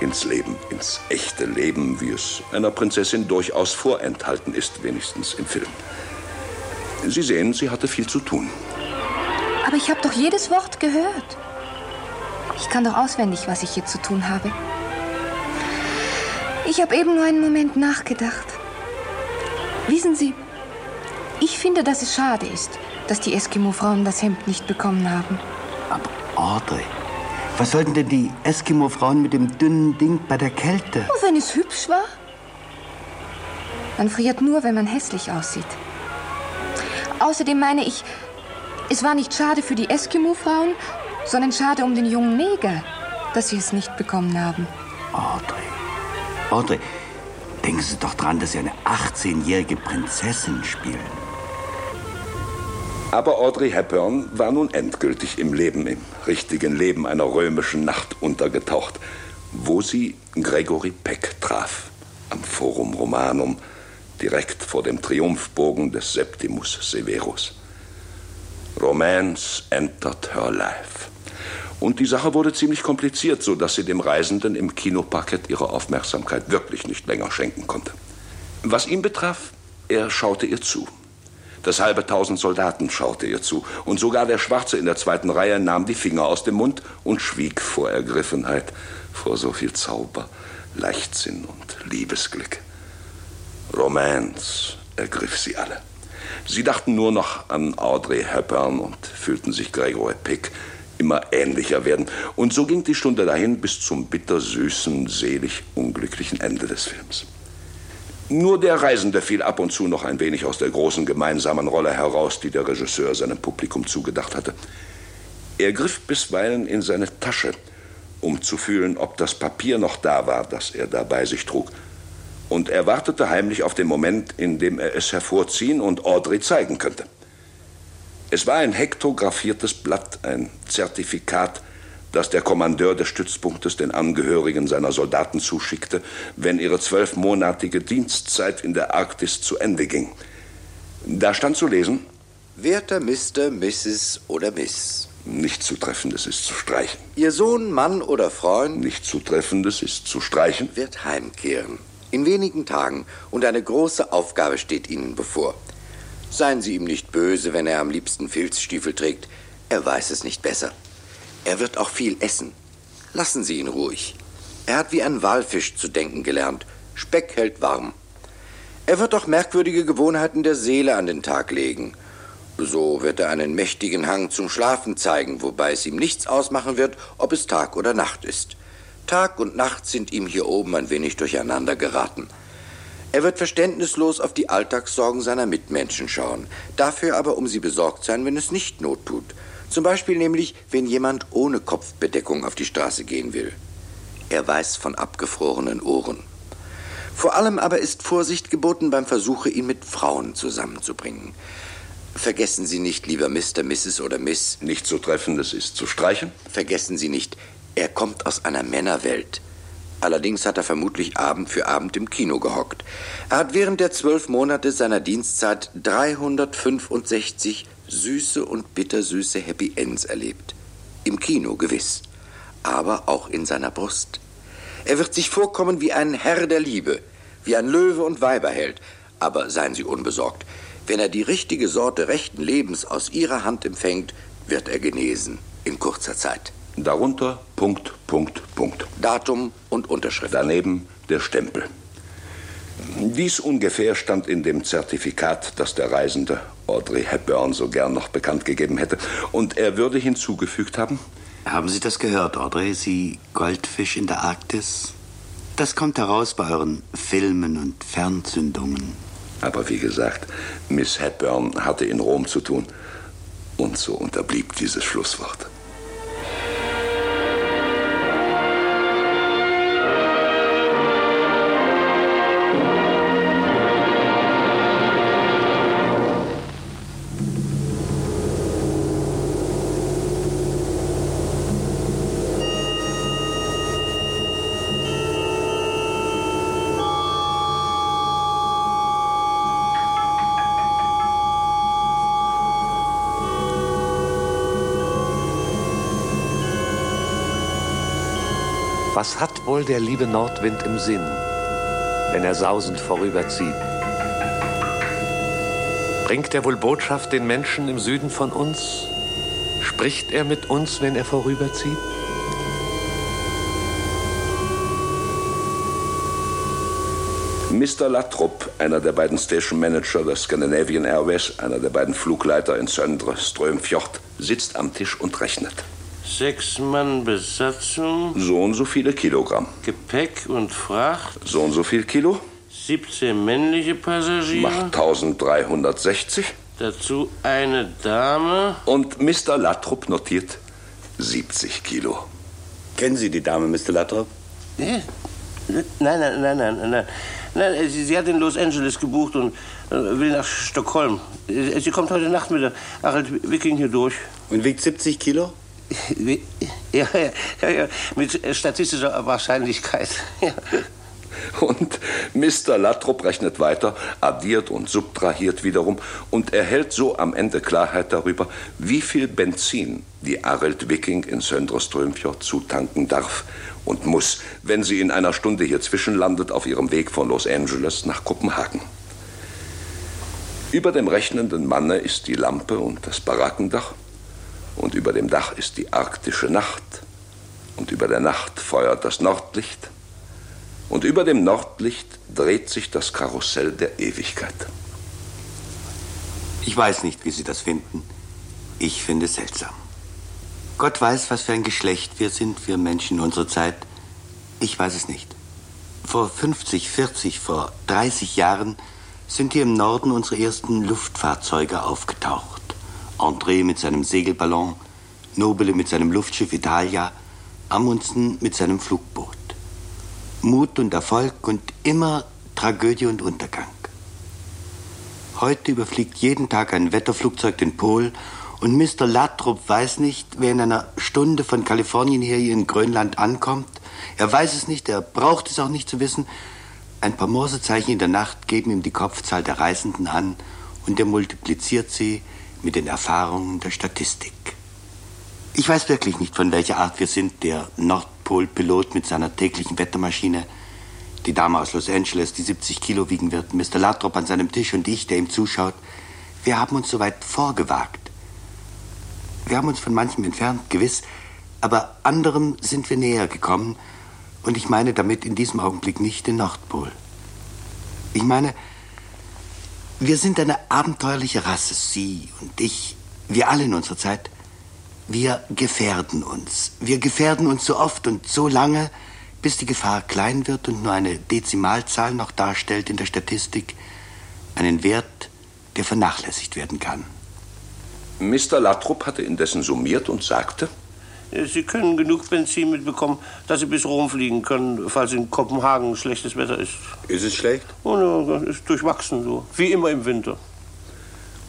[0.00, 5.68] ins Leben, ins echte Leben, wie es einer Prinzessin durchaus vorenthalten ist, wenigstens im Film.
[7.06, 8.48] Sie sehen, sie hatte viel zu tun.
[9.66, 11.36] Aber ich habe doch jedes Wort gehört.
[12.58, 14.50] Ich kann doch auswendig, was ich hier zu tun habe.
[16.68, 18.46] Ich habe eben nur einen Moment nachgedacht.
[19.88, 20.34] Wissen Sie,
[21.40, 22.70] ich finde, dass es schade ist,
[23.08, 25.38] dass die Eskimo-Frauen das Hemd nicht bekommen haben.
[26.34, 26.84] Audrey,
[27.58, 31.00] was sollten denn die Eskimo-Frauen mit dem dünnen Ding bei der Kälte?
[31.00, 32.04] Und wenn es hübsch war?
[33.96, 35.66] Man friert nur, wenn man hässlich aussieht.
[37.18, 38.04] Außerdem meine ich,
[38.90, 40.74] es war nicht schade für die Eskimo-Frauen,
[41.26, 42.82] sondern schade um den jungen Neger,
[43.34, 44.66] dass sie es nicht bekommen haben.
[45.12, 45.66] Audrey,
[46.50, 46.78] Audrey,
[47.64, 51.26] denken Sie doch dran, dass Sie eine 18-jährige Prinzessin spielen.
[53.10, 59.00] Aber Audrey Hepburn war nun endgültig im Leben, im richtigen Leben einer römischen Nacht untergetaucht,
[59.52, 61.90] wo sie Gregory Peck traf,
[62.30, 63.58] am Forum Romanum,
[64.20, 67.54] direkt vor dem Triumphbogen des Septimus Severus.
[68.80, 71.15] Romance entered her life.
[71.78, 76.50] Und die Sache wurde ziemlich kompliziert, so dass sie dem Reisenden im Kinoparkett ihre Aufmerksamkeit
[76.50, 77.92] wirklich nicht länger schenken konnte.
[78.62, 79.52] Was ihn betraf,
[79.88, 80.88] er schaute ihr zu.
[81.62, 83.64] Das halbe Tausend Soldaten schaute ihr zu.
[83.84, 87.20] Und sogar der Schwarze in der zweiten Reihe nahm die Finger aus dem Mund und
[87.20, 88.72] schwieg vor Ergriffenheit,
[89.12, 90.28] vor so viel Zauber,
[90.76, 92.60] Leichtsinn und Liebesglück.
[93.76, 95.82] Romance ergriff sie alle.
[96.46, 100.52] Sie dachten nur noch an Audrey Hepburn und fühlten sich Gregory Peck
[100.98, 102.06] immer ähnlicher werden.
[102.36, 107.26] Und so ging die Stunde dahin bis zum bittersüßen, selig unglücklichen Ende des Films.
[108.28, 111.92] Nur der Reisende fiel ab und zu noch ein wenig aus der großen gemeinsamen Rolle
[111.92, 114.52] heraus, die der Regisseur seinem Publikum zugedacht hatte.
[115.58, 117.52] Er griff bisweilen in seine Tasche,
[118.20, 121.70] um zu fühlen, ob das Papier noch da war, das er da bei sich trug.
[122.48, 126.78] Und er wartete heimlich auf den Moment, in dem er es hervorziehen und Audrey zeigen
[126.78, 127.04] könnte.
[128.28, 131.62] Es war ein hektografiertes Blatt, ein Zertifikat,
[132.10, 136.02] das der Kommandeur des Stützpunktes den Angehörigen seiner Soldaten zuschickte,
[136.36, 140.10] wenn ihre zwölfmonatige Dienstzeit in der Arktis zu Ende ging.
[141.06, 142.04] Da stand zu lesen:
[142.56, 144.22] Werter Mr., Mrs.
[144.26, 145.08] oder Miss.
[145.24, 146.98] Nicht zutreffendes ist zu streichen.
[147.16, 148.80] Ihr Sohn, Mann oder Freund.
[148.80, 150.68] Nicht zutreffendes ist zu streichen.
[150.74, 151.78] Wird heimkehren.
[152.12, 153.06] In wenigen Tagen.
[153.30, 155.54] Und eine große Aufgabe steht Ihnen bevor.
[156.30, 159.28] Seien Sie ihm nicht böse, wenn er am liebsten Filzstiefel trägt.
[159.68, 160.72] Er weiß es nicht besser.
[161.44, 162.52] Er wird auch viel essen.
[163.14, 164.14] Lassen Sie ihn ruhig.
[164.66, 166.66] Er hat wie ein Walfisch zu denken gelernt.
[166.94, 167.94] Speck hält warm.
[168.86, 171.92] Er wird auch merkwürdige Gewohnheiten der Seele an den Tag legen.
[172.58, 176.96] So wird er einen mächtigen Hang zum Schlafen zeigen, wobei es ihm nichts ausmachen wird,
[177.18, 178.56] ob es Tag oder Nacht ist.
[179.06, 182.28] Tag und Nacht sind ihm hier oben ein wenig durcheinander geraten.
[183.16, 188.26] Er wird verständnislos auf die Alltagssorgen seiner Mitmenschen schauen, dafür aber um sie besorgt sein,
[188.26, 189.24] wenn es nicht Not tut.
[189.70, 193.54] Zum Beispiel nämlich, wenn jemand ohne Kopfbedeckung auf die Straße gehen will.
[194.28, 196.18] Er weiß von abgefrorenen Ohren.
[197.14, 201.32] Vor allem aber ist Vorsicht geboten beim Versuche, ihn mit Frauen zusammenzubringen.
[202.14, 204.02] Vergessen Sie nicht, lieber Mr., Mrs.
[204.02, 204.58] oder Miss.
[204.60, 206.32] Nicht zu treffendes ist zu streichen.
[206.52, 207.38] Vergessen Sie nicht,
[207.76, 209.40] er kommt aus einer Männerwelt.
[210.00, 212.84] Allerdings hat er vermutlich Abend für Abend im Kino gehockt.
[213.30, 220.54] Er hat während der zwölf Monate seiner Dienstzeit 365 süße und bittersüße Happy Ends erlebt.
[221.04, 222.02] Im Kino gewiss,
[222.62, 224.20] aber auch in seiner Brust.
[224.84, 227.00] Er wird sich vorkommen wie ein Herr der Liebe,
[227.44, 228.80] wie ein Löwe und Weiberheld.
[229.18, 230.44] Aber seien Sie unbesorgt.
[230.86, 234.14] Wenn er die richtige Sorte rechten Lebens aus Ihrer Hand empfängt,
[234.46, 236.52] wird er genesen in kurzer Zeit.
[236.76, 238.86] Darunter Punkt, Punkt, Punkt.
[239.00, 240.34] Datum und Unterschrift.
[240.34, 241.64] Daneben der Stempel.
[242.98, 248.44] Dies ungefähr stand in dem Zertifikat, das der Reisende Audrey Hepburn so gern noch bekannt
[248.44, 248.98] gegeben hätte.
[249.32, 250.98] Und er würde hinzugefügt haben:
[251.46, 252.74] Haben Sie das gehört, Audrey?
[252.74, 254.92] Sie Goldfisch in der Arktis?
[255.56, 258.92] Das kommt heraus bei euren Filmen und Fernzündungen.
[259.40, 260.28] Aber wie gesagt,
[260.68, 262.66] Miss Hepburn hatte in Rom zu tun.
[263.56, 265.48] Und so unterblieb dieses Schlusswort.
[299.46, 301.06] Wohl der liebe Nordwind im Sinn,
[302.12, 303.54] wenn er sausend vorüberzieht?
[306.04, 308.88] Bringt er wohl Botschaft den Menschen im Süden von uns?
[309.62, 311.78] Spricht er mit uns, wenn er vorüberzieht?
[317.50, 317.88] Mr.
[317.88, 323.16] Latrup, einer der beiden Station Manager der Scandinavian Airways, einer der beiden Flugleiter in Söndre,
[323.16, 325.54] Strömfjord, sitzt am Tisch und rechnet.
[326.06, 328.14] Sechs Mann Besatzung.
[328.16, 329.48] So und so viele Kilogramm.
[329.62, 331.18] Gepäck und Fracht.
[331.24, 332.20] So und so viel Kilo.
[332.66, 334.42] 17 männliche Passagiere.
[334.42, 336.24] Macht 1360.
[336.58, 338.56] Dazu eine Dame.
[338.64, 339.36] Und Mr.
[339.36, 340.38] Latrup notiert
[340.98, 342.04] 70 Kilo.
[342.76, 343.72] Kennen Sie die Dame, Mr.
[343.72, 344.06] Latrup?
[344.58, 344.82] Nein,
[345.48, 346.86] nein, nein, nein, nein.
[347.34, 349.34] Nein, sie, sie hat in Los Angeles gebucht und
[349.70, 351.00] äh, will nach Stockholm.
[351.28, 353.94] Äh, Sie kommt heute Nacht mit der Harald Wiking hier durch.
[354.30, 355.32] Und wiegt 70 Kilo?
[356.72, 356.86] Ja,
[357.42, 359.88] ja, ja, mit statistischer Wahrscheinlichkeit.
[361.40, 361.80] Und
[362.14, 362.58] Mr.
[362.58, 365.78] Latrup rechnet weiter, addiert und subtrahiert wiederum
[366.10, 372.22] und erhält so am Ende Klarheit darüber, wie viel Benzin die Arelt Viking in Söndreströmfjord
[372.22, 373.24] zutanken darf
[373.64, 377.86] und muss, wenn sie in einer Stunde hier zwischenlandet auf ihrem Weg von Los Angeles
[377.86, 378.60] nach Kopenhagen.
[380.52, 383.74] Über dem rechnenden Manne ist die Lampe und das Barackendach
[384.56, 386.62] und über dem Dach ist die arktische Nacht
[387.56, 389.70] und über der Nacht feuert das Nordlicht
[390.68, 394.34] und über dem Nordlicht dreht sich das Karussell der Ewigkeit.
[396.44, 397.82] Ich weiß nicht, wie Sie das finden.
[398.58, 399.52] Ich finde es seltsam.
[400.58, 403.56] Gott weiß, was für ein Geschlecht wir sind, wir Menschen unserer Zeit.
[404.40, 405.14] Ich weiß es nicht.
[405.84, 408.56] Vor 50, 40, vor 30 Jahren
[409.06, 412.35] sind hier im Norden unsere ersten Luftfahrzeuge aufgetaucht.
[412.98, 414.54] André mit seinem Segelballon,
[415.16, 416.92] Nobile mit seinem Luftschiff Italia,
[417.48, 419.16] Amundsen mit seinem Flugboot.
[420.22, 422.04] Mut und Erfolg und immer
[422.34, 423.46] Tragödie und Untergang.
[425.20, 427.92] Heute überfliegt jeden Tag ein Wetterflugzeug den Pol
[428.40, 428.86] Und Mr.
[428.86, 433.48] Latrop weiß nicht, wer in einer Stunde von Kalifornien her hier in Grönland ankommt.
[433.96, 436.06] Er weiß es nicht, er braucht es auch nicht zu wissen.
[436.82, 440.16] Ein paar Morsezeichen in der Nacht geben ihm die Kopfzahl der Reisenden an
[440.66, 442.02] und er multipliziert sie
[442.46, 444.12] mit den Erfahrungen der Statistik.
[445.34, 450.24] Ich weiß wirklich nicht, von welcher Art wir sind, der Nordpol-Pilot mit seiner täglichen Wettermaschine,
[451.06, 453.58] die Dame aus Los Angeles, die 70 Kilo wiegen wird, Mr.
[453.58, 455.54] Latrop an seinem Tisch und ich, der ihm zuschaut.
[456.22, 457.90] Wir haben uns so weit vorgewagt.
[459.26, 460.82] Wir haben uns von manchem entfernt, gewiss,
[461.40, 463.56] aber anderem sind wir näher gekommen,
[464.22, 466.70] und ich meine damit in diesem Augenblick nicht den Nordpol.
[467.92, 468.34] Ich meine,
[469.80, 472.76] wir sind eine abenteuerliche Rasse, Sie und ich,
[473.08, 474.10] wir alle in unserer Zeit.
[474.88, 476.52] Wir gefährden uns.
[476.60, 478.70] Wir gefährden uns so oft und so lange,
[479.20, 483.54] bis die Gefahr klein wird und nur eine Dezimalzahl noch darstellt in der Statistik,
[484.36, 485.10] einen Wert,
[485.56, 486.84] der vernachlässigt werden kann.
[487.98, 488.40] Mr.
[488.40, 490.48] Latrup hatte indessen summiert und sagte,
[491.24, 496.16] Sie können genug Benzin mitbekommen, dass Sie bis Rom fliegen können, falls in Kopenhagen schlechtes
[496.16, 496.52] Wetter ist.
[496.88, 497.46] Ist es schlecht?
[497.64, 500.16] Oh, no, ist durchwachsen so, wie immer im Winter.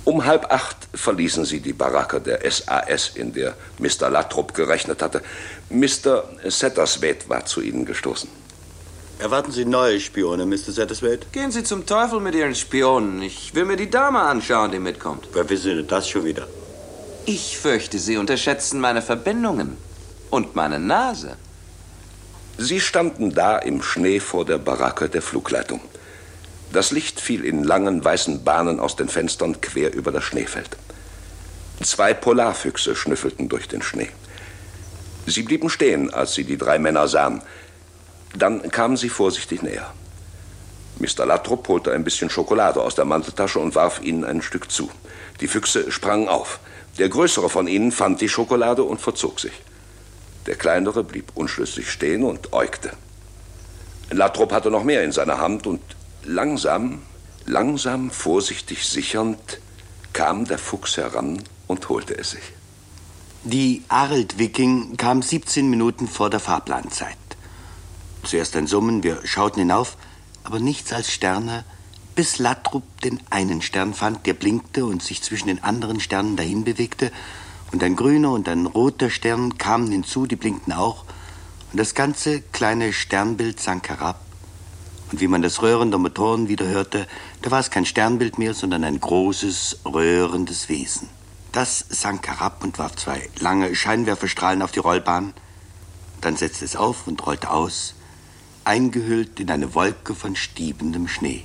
[0.08, 4.10] Um halb acht verließen sie die Baracke der SAS, in der Mr.
[4.10, 5.22] Latrup gerechnet hatte.
[5.70, 6.24] Mr.
[6.46, 8.30] Satterswaite war zu ihnen gestoßen.
[9.20, 10.72] Erwarten Sie neue Spione, Mr.
[10.72, 11.28] Satterswaite?
[11.34, 13.22] Gehen Sie zum Teufel mit Ihren Spionen.
[13.22, 15.28] Ich will mir die Dame anschauen, die mitkommt.
[15.34, 16.48] Wer wissen denn das schon wieder?
[17.30, 19.76] Ich fürchte, Sie unterschätzen meine Verbindungen
[20.30, 21.36] und meine Nase.
[22.58, 25.82] Sie standen da im Schnee vor der Baracke der Flugleitung.
[26.72, 30.78] Das Licht fiel in langen weißen Bahnen aus den Fenstern quer über das Schneefeld.
[31.84, 34.10] Zwei Polarfüchse schnüffelten durch den Schnee.
[35.26, 37.42] Sie blieben stehen, als sie die drei Männer sahen.
[38.38, 39.94] Dann kamen sie vorsichtig näher.
[41.00, 41.26] Mr.
[41.26, 44.90] Latrup holte ein bisschen Schokolade aus der Manteltasche und warf ihnen ein Stück zu.
[45.42, 46.62] Die Füchse sprangen auf.
[46.98, 49.54] Der größere von ihnen fand die Schokolade und verzog sich.
[50.48, 52.92] Der kleinere blieb unschlüssig stehen und äugte.
[54.10, 55.82] Latrup hatte noch mehr in seiner Hand und
[56.24, 57.02] langsam,
[57.46, 59.60] langsam, vorsichtig sichernd
[60.14, 62.44] kam der Fuchs heran und holte es sich.
[63.44, 67.18] Die Arlt Viking kam 17 Minuten vor der Fahrplanzeit.
[68.24, 69.98] Zuerst ein Summen, wir schauten hinauf,
[70.44, 71.64] aber nichts als Sterne,
[72.18, 76.64] bis Latrup den einen Stern fand, der blinkte und sich zwischen den anderen Sternen dahin
[76.64, 77.12] bewegte,
[77.72, 81.06] und ein grüner und ein roter Stern kamen hinzu, die blinkten auch,
[81.72, 84.20] und das ganze kleine Sternbild sank herab.
[85.12, 87.06] Und wie man das Röhren der Motoren wieder hörte,
[87.44, 91.10] da war es kein Sternbild mehr, sondern ein großes, röhrendes Wesen.
[91.52, 95.36] Das sank herab und warf zwei lange Scheinwerferstrahlen auf die Rollbahn.
[96.22, 97.94] Dann setzte es auf und rollte aus,
[98.64, 101.44] eingehüllt in eine Wolke von stiebendem Schnee.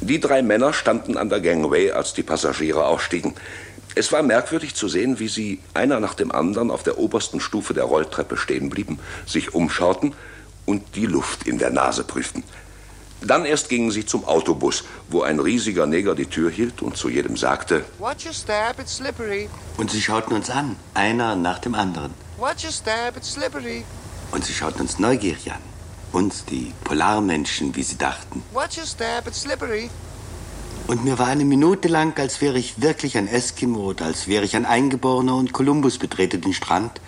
[0.00, 3.34] Die drei Männer standen an der Gangway, als die Passagiere ausstiegen.
[3.94, 7.74] Es war merkwürdig zu sehen, wie sie einer nach dem anderen auf der obersten Stufe
[7.74, 10.14] der Rolltreppe stehen blieben, sich umschauten
[10.64, 12.44] und die Luft in der Nase prüften.
[13.20, 17.10] Dann erst gingen sie zum Autobus, wo ein riesiger Neger die Tür hielt und zu
[17.10, 19.50] jedem sagte: Watch your step, it's slippery.
[19.76, 22.14] Und sie schauten uns an, einer nach dem anderen.
[22.38, 23.84] Watch your step, it's slippery.
[24.32, 25.69] Und sie schauten uns neugierig an.
[26.12, 28.42] Uns, die Polarmenschen, wie sie dachten.
[28.52, 29.90] Watch your step, it's slippery.
[30.86, 34.44] Und mir war eine Minute lang, als wäre ich wirklich ein Eskimo oder als wäre
[34.44, 37.00] ich ein Eingeborener und Kolumbus betrete den Strand.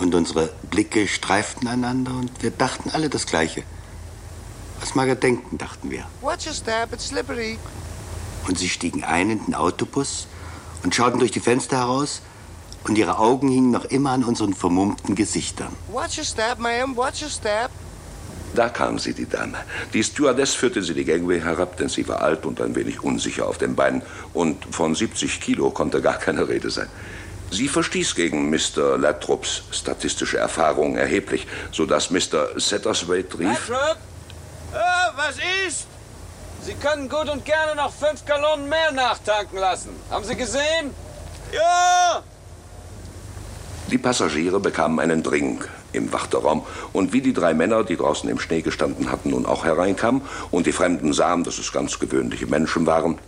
[0.00, 3.62] Und unsere Blicke streiften einander und wir dachten alle das Gleiche.
[4.80, 6.06] Was mag er denken, dachten wir.
[6.20, 7.58] Watch your step, it's slippery.
[8.48, 10.26] Und sie stiegen ein in den Autobus
[10.82, 12.22] und schauten durch die Fenster heraus
[12.84, 15.74] und ihre Augen hingen noch immer an unseren vermummten Gesichtern.
[15.88, 17.70] Watch your step, ma'am, watch your step.
[18.54, 19.58] Da kam sie, die Dame.
[19.92, 23.46] Die Stewardess führte sie die Gangway herab, denn sie war alt und ein wenig unsicher
[23.46, 24.02] auf den Beinen.
[24.32, 26.88] Und von 70 Kilo konnte gar keine Rede sein.
[27.50, 28.96] Sie verstieß gegen Mr.
[28.96, 32.48] Latrups statistische Erfahrung erheblich, sodass Mr.
[32.56, 33.68] Satterswaite rief...
[33.68, 33.98] Latrup?
[34.72, 35.36] Ah, was
[35.66, 35.86] ist?
[36.62, 39.90] Sie können gut und gerne noch fünf Gallonen mehr nachtanken lassen.
[40.10, 40.90] Haben Sie gesehen?
[41.52, 42.22] Ja!
[43.90, 46.64] Die Passagiere bekamen einen Drink im Warteraum.
[46.92, 50.66] Und wie die drei Männer, die draußen im Schnee gestanden hatten, nun auch hereinkamen und
[50.66, 53.18] die Fremden sahen, dass es ganz gewöhnliche Menschen waren,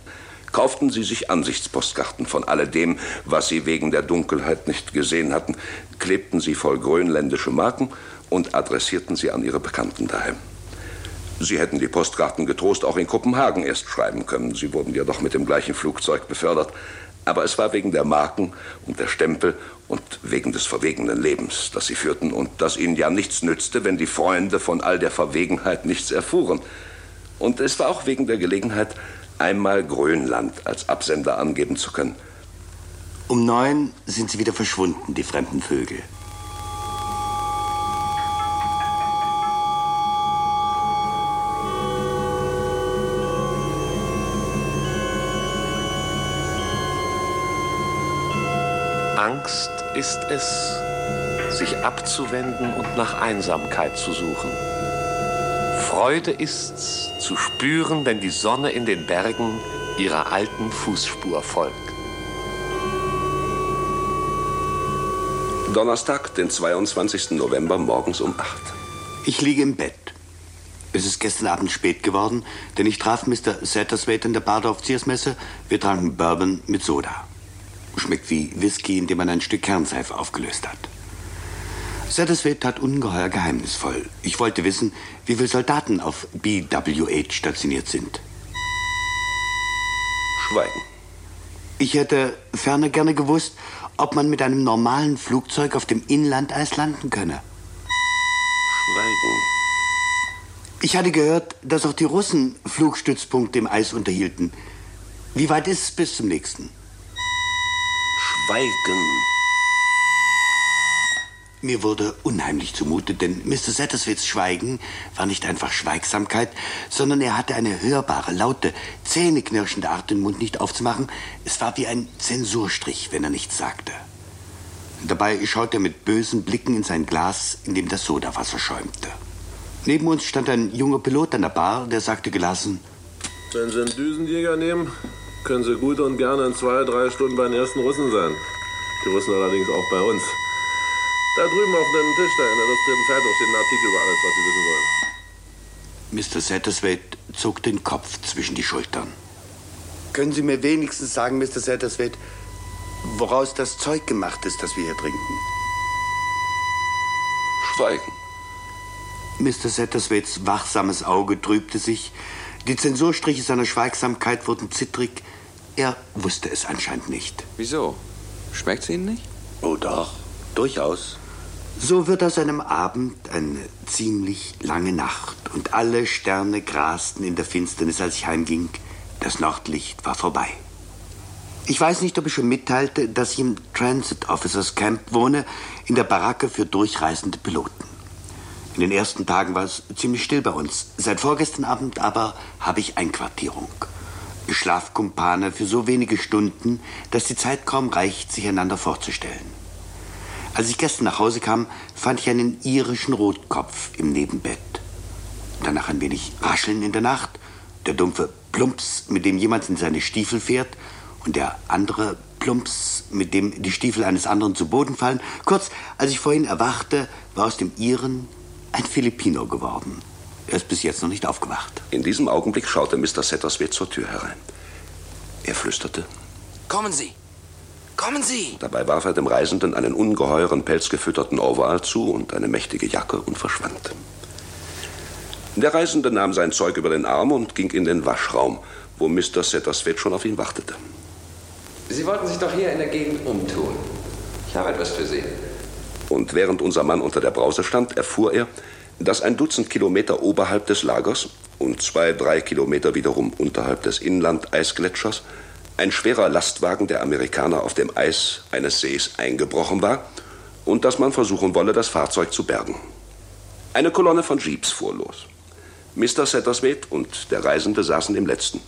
[0.51, 5.55] kauften sie sich Ansichtspostkarten von alledem, was sie wegen der Dunkelheit nicht gesehen hatten,
[5.99, 7.89] klebten sie voll grönländische Marken
[8.29, 10.35] und adressierten sie an ihre Bekannten daheim.
[11.39, 14.55] Sie hätten die Postkarten getrost auch in Kopenhagen erst schreiben können.
[14.55, 16.73] Sie wurden ja doch mit dem gleichen Flugzeug befördert.
[17.27, 18.53] Aber es war wegen der Marken
[18.85, 19.53] und der Stempel
[19.89, 23.97] und wegen des verwegenen Lebens, das sie führten und das ihnen ja nichts nützte, wenn
[23.97, 26.61] die Freunde von all der Verwegenheit nichts erfuhren.
[27.37, 28.95] Und es war auch wegen der Gelegenheit,
[29.39, 32.15] einmal Grönland als Absender angeben zu können.
[33.27, 35.99] Um neun sind sie wieder verschwunden, die fremden Vögel.
[49.27, 50.79] Angst ist es,
[51.49, 54.49] sich abzuwenden und nach Einsamkeit zu suchen.
[55.89, 59.59] Freude ist's, zu spüren, wenn die Sonne in den Bergen
[59.97, 61.75] ihrer alten Fußspur folgt.
[65.73, 67.31] Donnerstag, den 22.
[67.31, 68.47] November, morgens um 8.
[69.25, 70.13] Ich liege im Bett.
[70.93, 72.45] Es ist gestern Abend spät geworden,
[72.77, 73.57] denn ich traf Mr.
[73.61, 75.35] Satterswaite in der Bar der Offiziersmesse.
[75.67, 77.26] Wir tranken Bourbon mit Soda.
[77.97, 80.77] Schmeckt wie Whisky, in dem man ein Stück Kernseife aufgelöst hat.
[82.09, 84.09] Satterswaite hat ungeheuer geheimnisvoll.
[84.21, 84.93] Ich wollte wissen,
[85.25, 88.21] wie viele Soldaten auf BWH stationiert sind.
[90.47, 90.81] Schweigen.
[91.79, 93.55] Ich hätte ferner gerne gewusst,
[93.97, 97.41] ob man mit einem normalen Flugzeug auf dem Inlandeis landen könne.
[98.85, 99.41] Schweigen.
[100.81, 104.53] Ich hatte gehört, dass auch die Russen Flugstützpunkte im Eis unterhielten.
[105.33, 106.69] Wie weit ist es bis zum nächsten?
[108.17, 109.23] Schweigen.
[111.61, 113.71] Mir wurde unheimlich zumute, denn Mr.
[113.71, 114.79] Satterswits Schweigen
[115.15, 116.49] war nicht einfach Schweigsamkeit,
[116.89, 121.07] sondern er hatte eine hörbare, laute, zähneknirschende Art, den Mund nicht aufzumachen.
[121.45, 123.91] Es war wie ein Zensurstrich, wenn er nichts sagte.
[125.07, 129.09] Dabei schaute er mit bösen Blicken in sein Glas, in dem das Sodawasser schäumte.
[129.85, 132.79] Neben uns stand ein junger Pilot an der Bar, der sagte gelassen,
[133.53, 134.91] Wenn Sie einen Düsenjäger nehmen,
[135.47, 138.35] können Sie gut und gerne in zwei, drei Stunden bei den ersten Russen sein.
[139.05, 140.21] Die Russen allerdings auch bei uns.
[141.37, 144.19] Da drüben auf dem Tisch da in der Illustrierten Zeitung steht ein Artikel über alles,
[144.25, 144.87] was Sie wissen wollen.
[146.11, 146.41] Mr.
[146.41, 149.13] Satterswaite zog den Kopf zwischen die Schultern.
[150.11, 151.61] Können Sie mir wenigstens sagen, Mr.
[151.61, 152.17] Satterswaite,
[153.15, 155.33] woraus das Zeug gemacht ist, das wir hier trinken?
[157.75, 158.11] Schweigen.
[159.39, 159.69] Mr.
[159.69, 162.11] Satterswaites wachsames Auge trübte sich.
[162.67, 165.23] Die Zensurstriche seiner Schweigsamkeit wurden zittrig.
[165.77, 167.43] Er wusste es anscheinend nicht.
[167.55, 167.95] Wieso?
[168.51, 169.21] Schmeckt's Ihnen nicht?
[169.61, 170.11] Oh doch,
[170.55, 171.17] durchaus.
[171.79, 177.45] So wird aus einem Abend eine ziemlich lange Nacht und alle Sterne grasten in der
[177.45, 178.69] Finsternis, als ich heimging.
[179.19, 180.47] Das Nordlicht war vorbei.
[181.67, 185.45] Ich weiß nicht, ob ich schon mitteilte, dass ich im Transit Officers Camp wohne,
[185.85, 187.85] in der Baracke für durchreisende Piloten.
[188.73, 190.87] In den ersten Tagen war es ziemlich still bei uns.
[190.97, 193.69] Seit vorgestern Abend aber habe ich Einquartierung.
[194.53, 196.79] Schlafkumpane für so wenige Stunden,
[197.11, 199.57] dass die Zeit kaum reicht, sich einander vorzustellen.
[200.53, 204.57] Als ich gestern nach Hause kam, fand ich einen irischen Rotkopf im Nebenbett.
[205.63, 207.39] Danach ein wenig Rascheln in der Nacht,
[207.85, 210.69] der dumpfe Plumps, mit dem jemand in seine Stiefel fährt,
[211.25, 215.19] und der andere Plumps, mit dem die Stiefel eines anderen zu Boden fallen.
[215.45, 218.27] Kurz, als ich vorhin erwachte, war aus dem Iren
[218.71, 220.01] ein Filipino geworden.
[220.47, 221.81] Er ist bis jetzt noch nicht aufgewacht.
[221.91, 223.21] In diesem Augenblick schaute Mr.
[223.21, 224.37] Satterswaite zur Tür herein.
[225.43, 226.05] Er flüsterte.
[226.67, 227.13] Kommen Sie!
[227.97, 228.55] Kommen Sie!
[228.59, 233.37] Dabei warf er dem Reisenden einen ungeheuren, pelzgefütterten Overall zu und eine mächtige Jacke und
[233.37, 233.91] verschwand.
[235.55, 238.59] Der Reisende nahm sein Zeug über den Arm und ging in den Waschraum,
[238.99, 239.43] wo Mr.
[239.43, 240.75] Satterswaite schon auf ihn wartete.
[241.89, 243.75] Sie wollten sich doch hier in der Gegend umtun.
[244.47, 245.23] Ich habe etwas für Sie.
[246.09, 248.47] Und während unser Mann unter der Brause stand, erfuhr er,
[248.99, 251.29] dass ein Dutzend Kilometer oberhalb des Lagers
[251.59, 255.23] und zwei, drei Kilometer wiederum unterhalb des Inlandeisgletschers
[255.77, 260.05] ein schwerer Lastwagen der Amerikaner auf dem Eis eines Sees eingebrochen war
[260.65, 262.75] und dass man versuchen wolle, das Fahrzeug zu bergen.
[263.73, 265.27] Eine Kolonne von Jeeps fuhr los.
[265.95, 266.25] Mr.
[266.25, 268.61] Satterswaite und der Reisende saßen im letzten.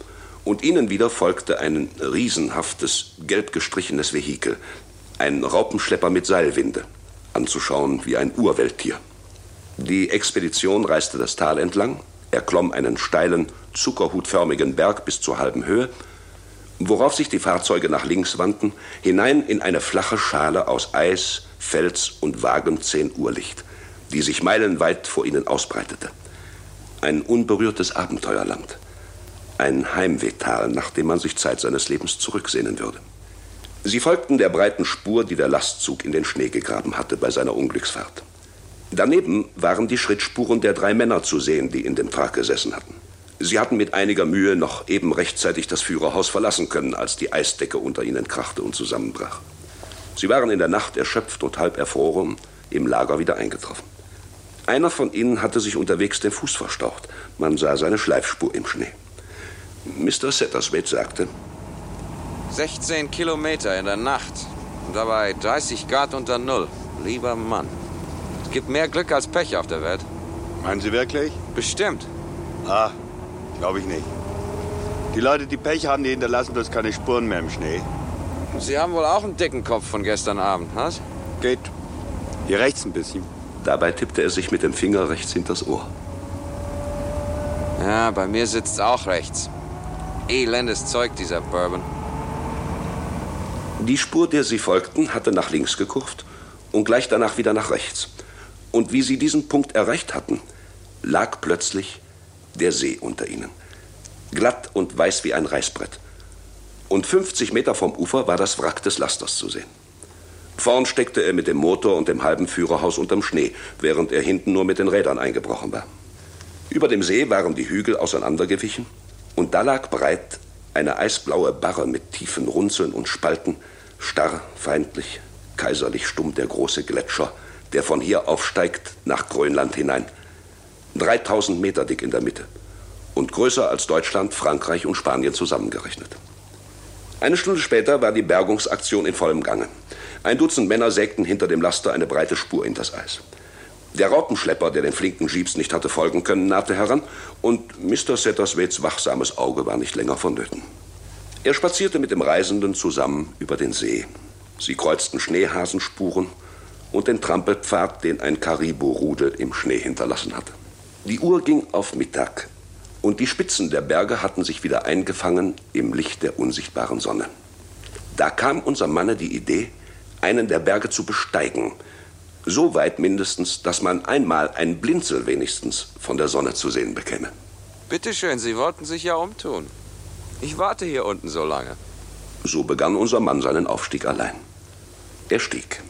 [0.45, 4.57] Und ihnen wieder folgte ein riesenhaftes, gelb gestrichenes Vehikel,
[5.17, 6.85] ein Raupenschlepper mit Seilwinde,
[7.33, 8.99] anzuschauen wie ein Urwelttier.
[9.81, 12.01] Die Expedition reiste das Tal entlang,
[12.31, 15.87] erklomm einen steilen, zuckerhutförmigen Berg bis zur halben Höhe,
[16.79, 22.11] worauf sich die Fahrzeuge nach links wandten, hinein in eine flache Schale aus Eis, Fels
[22.19, 23.63] und vagem 10 Uhr Licht,
[24.11, 26.09] die sich meilenweit vor ihnen ausbreitete.
[26.99, 28.77] Ein unberührtes Abenteuerland.
[29.57, 32.99] Ein Heimwehtal, nach dem man sich Zeit seines Lebens zurücksehnen würde.
[33.85, 37.55] Sie folgten der breiten Spur, die der Lastzug in den Schnee gegraben hatte bei seiner
[37.55, 38.23] Unglücksfahrt.
[38.91, 42.95] Daneben waren die Schrittspuren der drei Männer zu sehen, die in dem Trag gesessen hatten.
[43.39, 47.77] Sie hatten mit einiger Mühe noch eben rechtzeitig das Führerhaus verlassen können, als die Eisdecke
[47.77, 49.39] unter ihnen krachte und zusammenbrach.
[50.15, 52.35] Sie waren in der Nacht erschöpft und halb erfroren
[52.69, 53.85] im Lager wieder eingetroffen.
[54.65, 57.07] Einer von ihnen hatte sich unterwegs den Fuß verstaucht.
[57.37, 58.91] Man sah seine Schleifspur im Schnee.
[59.85, 60.31] Mr.
[60.31, 61.27] Satterswaite sagte,
[62.51, 64.33] 16 Kilometer in der Nacht.
[64.87, 66.67] Und dabei 30 Grad unter Null.
[67.03, 67.67] Lieber Mann.
[68.49, 70.01] Es gibt mehr Glück als Pech auf der Welt.
[70.63, 71.31] Meinen Sie wirklich?
[71.53, 72.07] Bestimmt.
[72.67, 72.89] Ah,
[73.59, 74.01] glaube ich nicht.
[75.13, 77.79] Die Leute, die Pech haben, die hinterlassen bloß keine Spuren mehr im Schnee.
[78.57, 80.99] Sie haben wohl auch einen dicken Kopf von gestern Abend, was?
[81.41, 81.59] Geht.
[82.47, 83.23] Hier rechts ein bisschen.
[83.65, 85.85] Dabei tippte er sich mit dem Finger rechts hinters Ohr.
[87.81, 89.47] Ja, bei mir sitzt auch rechts.
[90.27, 91.83] Elendes Zeug, dieser Bourbon.
[93.81, 96.25] Die Spur, der sie folgten, hatte nach links gekurft
[96.71, 98.09] und gleich danach wieder nach rechts.
[98.71, 100.41] Und wie sie diesen Punkt erreicht hatten,
[101.01, 102.01] lag plötzlich
[102.55, 103.49] der See unter ihnen.
[104.31, 105.99] Glatt und weiß wie ein Reißbrett.
[106.87, 109.65] Und 50 Meter vom Ufer war das Wrack des Lasters zu sehen.
[110.57, 114.51] Vorn steckte er mit dem Motor und dem halben Führerhaus unterm Schnee, während er hinten
[114.51, 115.85] nur mit den Rädern eingebrochen war.
[116.69, 118.85] Über dem See waren die Hügel auseinandergewichen
[119.35, 120.39] und da lag breit
[120.73, 123.55] eine eisblaue Barre mit tiefen Runzeln und Spalten,
[123.97, 125.21] starr, feindlich,
[125.57, 127.31] kaiserlich stumm der große Gletscher,
[127.73, 130.05] der von hier aufsteigt nach Grönland hinein.
[130.95, 132.45] 3000 Meter dick in der Mitte
[133.15, 136.15] und größer als Deutschland, Frankreich und Spanien zusammengerechnet.
[137.19, 139.67] Eine Stunde später war die Bergungsaktion in vollem Gange.
[140.23, 143.19] Ein Dutzend Männer sägten hinter dem Laster eine breite Spur in das Eis.
[143.93, 147.03] Der Raupenschlepper, der den flinken Jeeps nicht hatte folgen können, nahte heran
[147.41, 148.15] und Mr.
[148.15, 150.61] Satterswaits wachsames Auge war nicht länger vonnöten.
[151.43, 154.05] Er spazierte mit dem Reisenden zusammen über den See.
[154.59, 156.27] Sie kreuzten Schneehasenspuren
[156.91, 160.53] und den Trampelpfad, den ein Karibu-Rudel im Schnee hinterlassen hatte.
[161.05, 162.49] Die Uhr ging auf Mittag
[163.01, 167.25] und die Spitzen der Berge hatten sich wieder eingefangen im Licht der unsichtbaren Sonne.
[168.17, 169.71] Da kam unser Manne die Idee,
[170.21, 171.73] einen der Berge zu besteigen,
[172.45, 177.29] so weit mindestens, dass man einmal ein Blinzel wenigstens von der Sonne zu sehen bekäme.
[177.89, 179.67] Bitte schön, Sie wollten sich ja umtun.
[180.41, 181.75] Ich warte hier unten so lange.
[182.43, 184.35] So begann unser Mann seinen Aufstieg allein.
[185.29, 185.81] Er stieg.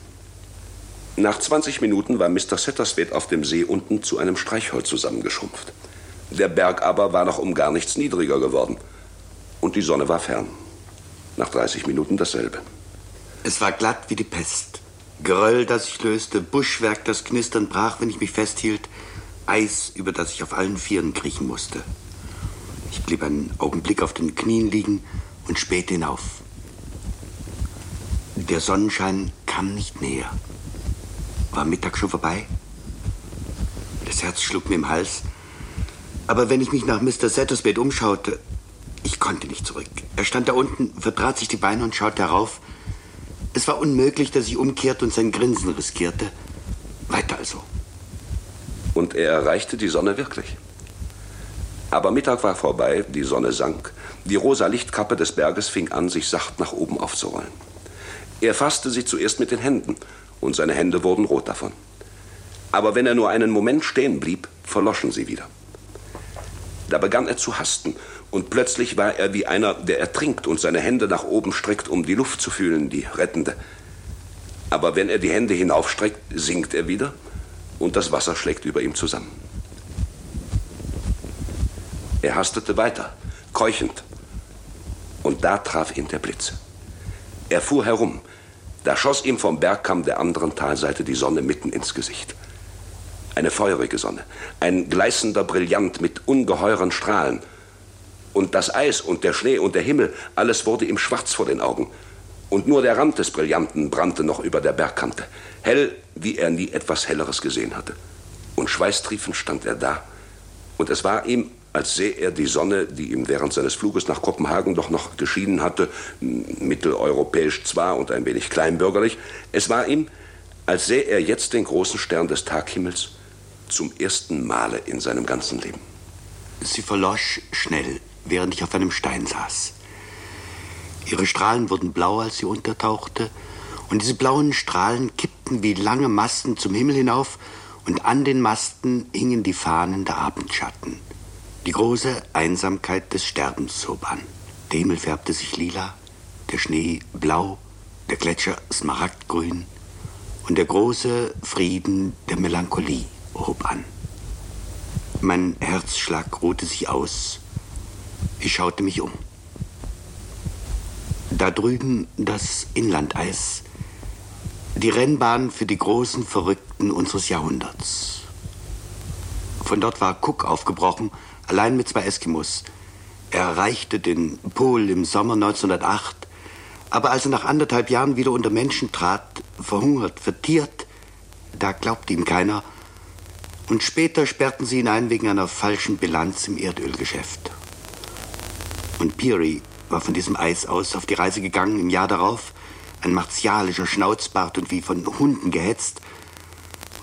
[1.20, 2.58] Nach 20 Minuten war Mr.
[2.58, 5.74] Satterswade auf dem See unten zu einem Streichholz zusammengeschrumpft.
[6.32, 8.78] Der Berg aber war noch um gar nichts niedriger geworden.
[9.60, 10.48] Und die Sonne war fern.
[11.36, 12.60] Nach 30 Minuten dasselbe.
[13.44, 14.80] Es war glatt wie die Pest.
[15.22, 18.88] Geröll, das sich löste, Buschwerk, das knistern brach, wenn ich mich festhielt,
[19.46, 21.82] Eis, über das ich auf allen Vieren kriechen musste.
[22.92, 25.04] Ich blieb einen Augenblick auf den Knien liegen
[25.50, 26.22] und spähte hinauf.
[28.38, 30.32] Der Sonnenschein kam nicht näher.
[31.52, 32.46] War Mittag schon vorbei?
[34.06, 35.24] Das Herz schlug mir im Hals.
[36.28, 37.30] Aber wenn ich mich nach Mr.
[37.30, 38.40] Sattersbed umschaute,
[39.04, 39.88] ich konnte nicht zurück.
[40.16, 42.60] Er stand da unten, vertrat sich die Beine und schaute herauf.
[43.54, 46.32] Es war unmöglich, dass ich umkehrte und sein Grinsen riskierte.
[47.08, 47.64] Weiter also.
[48.94, 50.58] Und er erreichte die Sonne wirklich.
[51.92, 53.94] Aber Mittag war vorbei, die Sonne sank,
[54.26, 57.50] die rosa Lichtkappe des Berges fing an, sich sacht nach oben aufzurollen.
[58.42, 59.96] Er fasste sie zuerst mit den Händen,
[60.42, 61.72] und seine Hände wurden rot davon.
[62.72, 65.48] Aber wenn er nur einen Moment stehen blieb, verloschen sie wieder.
[66.90, 67.96] Da begann er zu hasten,
[68.32, 72.06] und plötzlich war er wie einer, der ertrinkt und seine Hände nach oben streckt, um
[72.06, 73.56] die Luft zu fühlen, die rettende.
[74.70, 77.14] Aber wenn er die Hände hinaufstreckt, sinkt er wieder,
[77.80, 79.32] und das Wasser schlägt über ihm zusammen.
[82.22, 83.14] Er hastete weiter,
[83.54, 84.04] keuchend.
[85.24, 86.54] Und da traf ihn der Blitz.
[87.50, 88.22] Er fuhr herum.
[88.84, 92.36] Da schoss ihm vom Bergkamm der anderen Talseite die Sonne mitten ins Gesicht.
[93.36, 94.24] Eine feurige Sonne,
[94.60, 97.42] ein gleißender Brillant mit ungeheuren Strahlen.
[98.34, 101.62] Und das Eis und der Schnee und der Himmel, alles wurde ihm schwarz vor den
[101.62, 101.90] Augen.
[102.50, 105.26] Und nur der Rand des Brillanten brannte noch über der Bergkante,
[105.62, 107.94] hell, wie er nie etwas Helleres gesehen hatte.
[108.56, 110.04] Und schweißtriefend stand er da.
[110.78, 114.22] Und es war ihm, als sähe er die Sonne, die ihm während seines Fluges nach
[114.22, 115.90] Kopenhagen doch noch geschienen hatte,
[116.20, 119.18] mitteleuropäisch zwar und ein wenig kleinbürgerlich,
[119.52, 120.08] es war ihm,
[120.66, 123.10] als sähe er jetzt den großen Stern des Taghimmels
[123.68, 125.80] zum ersten Male in seinem ganzen Leben.
[126.62, 129.74] Sie verlosch schnell, während ich auf einem Stein saß.
[131.06, 133.30] Ihre Strahlen wurden blau, als sie untertauchte,
[133.90, 137.40] und diese blauen Strahlen kippten wie lange Masten zum Himmel hinauf,
[137.86, 141.00] und an den Masten hingen die Fahnen der Abendschatten.
[141.70, 144.18] Die große Einsamkeit des Sterbens hob an.
[144.72, 145.94] Der Himmel färbte sich lila,
[146.52, 147.60] der Schnee blau,
[148.10, 149.68] der Gletscher smaragdgrün
[150.48, 153.06] und der große Frieden der Melancholie
[153.36, 153.86] hob an.
[155.22, 157.40] Mein Herzschlag ruhte sich aus.
[158.40, 159.12] Ich schaute mich um.
[161.30, 163.62] Da drüben das Inlandeis,
[164.76, 168.22] die Rennbahn für die großen Verrückten unseres Jahrhunderts.
[169.64, 171.12] Von dort war Cook aufgebrochen,
[171.50, 172.64] allein mit zwei Eskimos.
[173.32, 176.28] Er erreichte den Pol im Sommer 1908,
[176.92, 180.88] Aber als er nach anderthalb Jahren wieder unter Menschen trat, verhungert, vertiert,
[181.58, 182.64] da glaubte ihm keiner.
[183.68, 187.52] Und später sperrten sie ihn ein wegen einer falschen Bilanz im Erdölgeschäft.
[188.98, 192.54] Und Peary war von diesem Eis aus auf die Reise gegangen im Jahr darauf,
[193.02, 196.02] ein martialischer Schnauzbart und wie von Hunden gehetzt.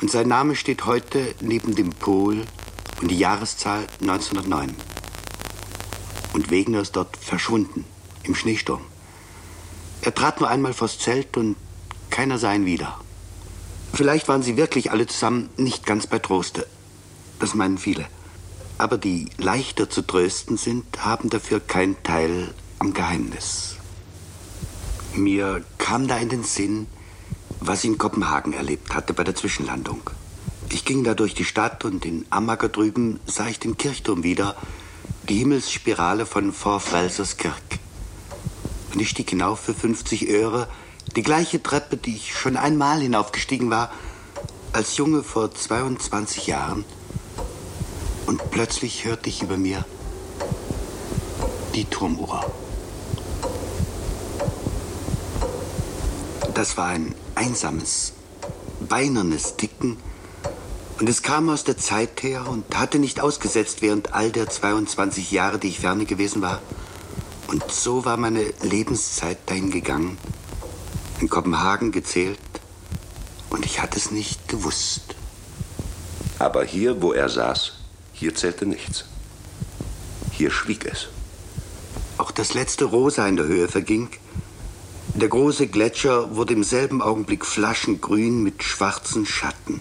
[0.00, 2.44] Und sein Name steht heute neben dem Pol
[3.00, 4.74] und die Jahreszahl 1909.
[6.32, 7.84] Und Wegener ist dort verschwunden,
[8.22, 8.82] im Schneesturm.
[10.02, 11.56] Er trat nur einmal vors Zelt und
[12.10, 13.00] keiner sah ihn wieder.
[13.92, 16.66] Vielleicht waren sie wirklich alle zusammen nicht ganz bei Troste.
[17.38, 18.06] Das meinen viele.
[18.78, 23.76] Aber die leichter zu trösten sind, haben dafür keinen Teil am Geheimnis.
[25.14, 26.86] Mir kam da in den Sinn,
[27.60, 30.02] was ich in Kopenhagen erlebt hatte bei der Zwischenlandung.
[30.70, 34.56] Ich ging da durch die Stadt und in Ammager drüben sah ich den Kirchturm wieder,
[35.28, 37.62] die Himmelsspirale von Kirk.
[38.92, 40.68] Und ich stieg hinauf für 50 Öre,
[41.14, 43.90] die gleiche Treppe, die ich schon einmal hinaufgestiegen war,
[44.72, 46.84] als Junge vor 22 Jahren.
[48.26, 49.84] Und plötzlich hörte ich über mir
[51.74, 52.44] die Turmuhr.
[56.54, 58.14] Das war ein einsames,
[58.80, 59.98] weinernes Ticken.
[60.98, 65.30] Und es kam aus der Zeit her und hatte nicht ausgesetzt während all der 22
[65.30, 66.62] Jahre, die ich ferne gewesen war.
[67.48, 70.16] Und so war meine Lebenszeit dahin gegangen,
[71.20, 72.38] in Kopenhagen gezählt,
[73.50, 75.14] und ich hatte es nicht gewusst.
[76.38, 77.74] Aber hier, wo er saß,
[78.12, 79.04] hier zählte nichts.
[80.32, 81.08] Hier schwieg es.
[82.18, 84.08] Auch das letzte Rosa in der Höhe verging,
[85.14, 89.80] der große Gletscher wurde im selben Augenblick flaschengrün mit schwarzen Schatten.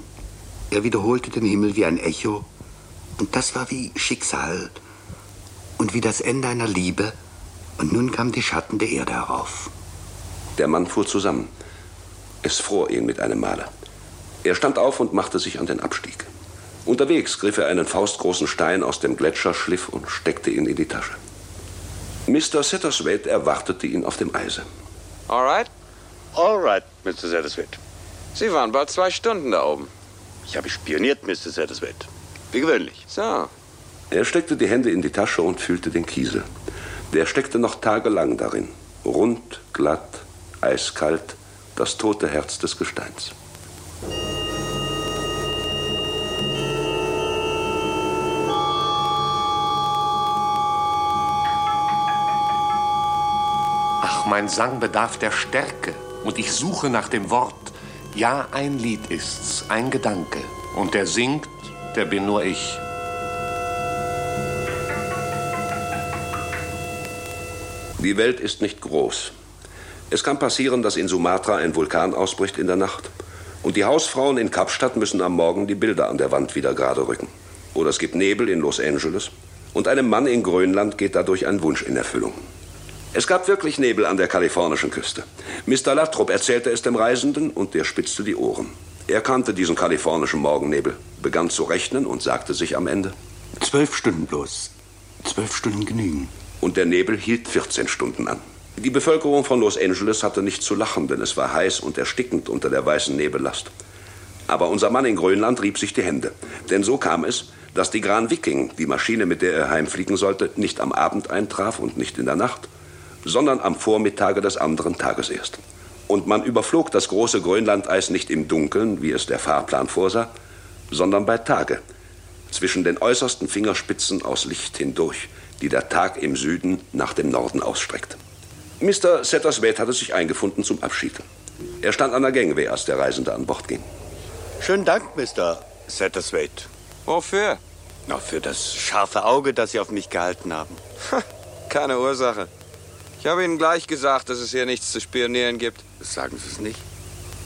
[0.72, 2.46] Er wiederholte den Himmel wie ein Echo.
[3.18, 4.70] Und das war wie Schicksal
[5.78, 7.14] und wie das Ende einer Liebe.
[7.78, 9.70] Und nun kamen die Schatten der Erde herauf.
[10.58, 11.50] Der Mann fuhr zusammen.
[12.42, 13.66] Es fror ihn mit einem Male.
[14.44, 16.26] Er stand auf und machte sich an den Abstieg.
[16.86, 20.88] Unterwegs griff er einen faustgroßen Stein aus dem Gletscher, schliff und steckte ihn in die
[20.88, 21.16] Tasche.
[22.28, 22.64] Mr.
[22.64, 24.64] Satterswaite erwartete ihn auf dem Eise.
[25.28, 25.68] All right?
[26.36, 27.28] All right, Mr.
[27.28, 27.80] Satterswaite.
[28.36, 29.88] Sie waren bald zwei Stunden da oben.
[30.48, 31.50] Ich habe spioniert, Mr.
[31.52, 32.08] Satterswaite.
[32.52, 33.06] Wie gewöhnlich.
[33.08, 33.50] So.
[34.10, 36.44] Er steckte die Hände in die Tasche und fühlte den Kiesel.
[37.14, 38.70] Der steckte noch tagelang darin.
[39.04, 40.22] Rund, glatt,
[40.62, 41.36] eiskalt,
[41.76, 43.32] das tote Herz des Gesteins.
[54.02, 55.94] Ach, mein Sang bedarf der Stärke
[56.24, 57.65] und ich suche nach dem Wort.
[58.16, 60.40] Ja, ein Lied ist's, ein Gedanke.
[60.78, 61.50] Und der singt,
[61.98, 62.80] der bin nur ich.
[68.00, 69.34] Die Welt ist nicht groß.
[70.12, 73.10] Es kann passieren, dass in Sumatra ein Vulkan ausbricht in der Nacht.
[73.64, 77.06] Und die Hausfrauen in Kapstadt müssen am Morgen die Bilder an der Wand wieder gerade
[77.10, 77.28] rücken.
[77.74, 79.30] Oder es gibt Nebel in Los Angeles.
[79.74, 82.34] Und einem Mann in Grönland geht dadurch ein Wunsch in Erfüllung.
[83.18, 85.24] Es gab wirklich Nebel an der kalifornischen Küste.
[85.68, 85.96] Mr.
[85.96, 88.68] Lathrop erzählte es dem Reisenden und der spitzte die Ohren.
[89.08, 93.14] Er kannte diesen kalifornischen Morgennebel, begann zu rechnen und sagte sich am Ende:
[93.62, 94.70] Zwölf Stunden bloß.
[95.24, 96.28] Zwölf Stunden genügen.
[96.60, 98.42] Und der Nebel hielt 14 Stunden an.
[98.76, 102.50] Die Bevölkerung von Los Angeles hatte nicht zu lachen, denn es war heiß und erstickend
[102.50, 103.72] unter der weißen Nebellast.
[104.48, 106.34] Aber unser Mann in Grönland rieb sich die Hände.
[106.70, 110.50] Denn so kam es, dass die Gran Viking, die Maschine, mit der er heimfliegen sollte,
[110.58, 112.68] nicht am Abend eintraf und nicht in der Nacht,
[113.26, 115.58] sondern am Vormittage des anderen Tages erst.
[116.08, 120.30] Und man überflog das große Grönlandeis nicht im Dunkeln, wie es der Fahrplan vorsah,
[120.92, 121.82] sondern bei Tage,
[122.52, 125.28] zwischen den äußersten Fingerspitzen aus Licht hindurch,
[125.62, 128.18] die der Tag im Süden nach dem Norden ausstreckt.
[128.80, 129.24] Mr.
[129.24, 131.14] Satterswaite hatte sich eingefunden zum Abschied.
[131.82, 133.82] Er stand an der Gangway, als der Reisende an Bord ging.
[134.62, 135.60] Schönen Dank, Mr.
[135.88, 136.66] Satterswaite.
[137.06, 137.58] Wofür?
[138.08, 140.76] Na, für das scharfe Auge, das Sie auf mich gehalten haben.
[141.70, 142.48] Keine Ursache.
[143.26, 145.82] Ich habe Ihnen gleich gesagt, dass es hier nichts zu spionieren gibt.
[146.00, 146.78] Sagen Sie es nicht.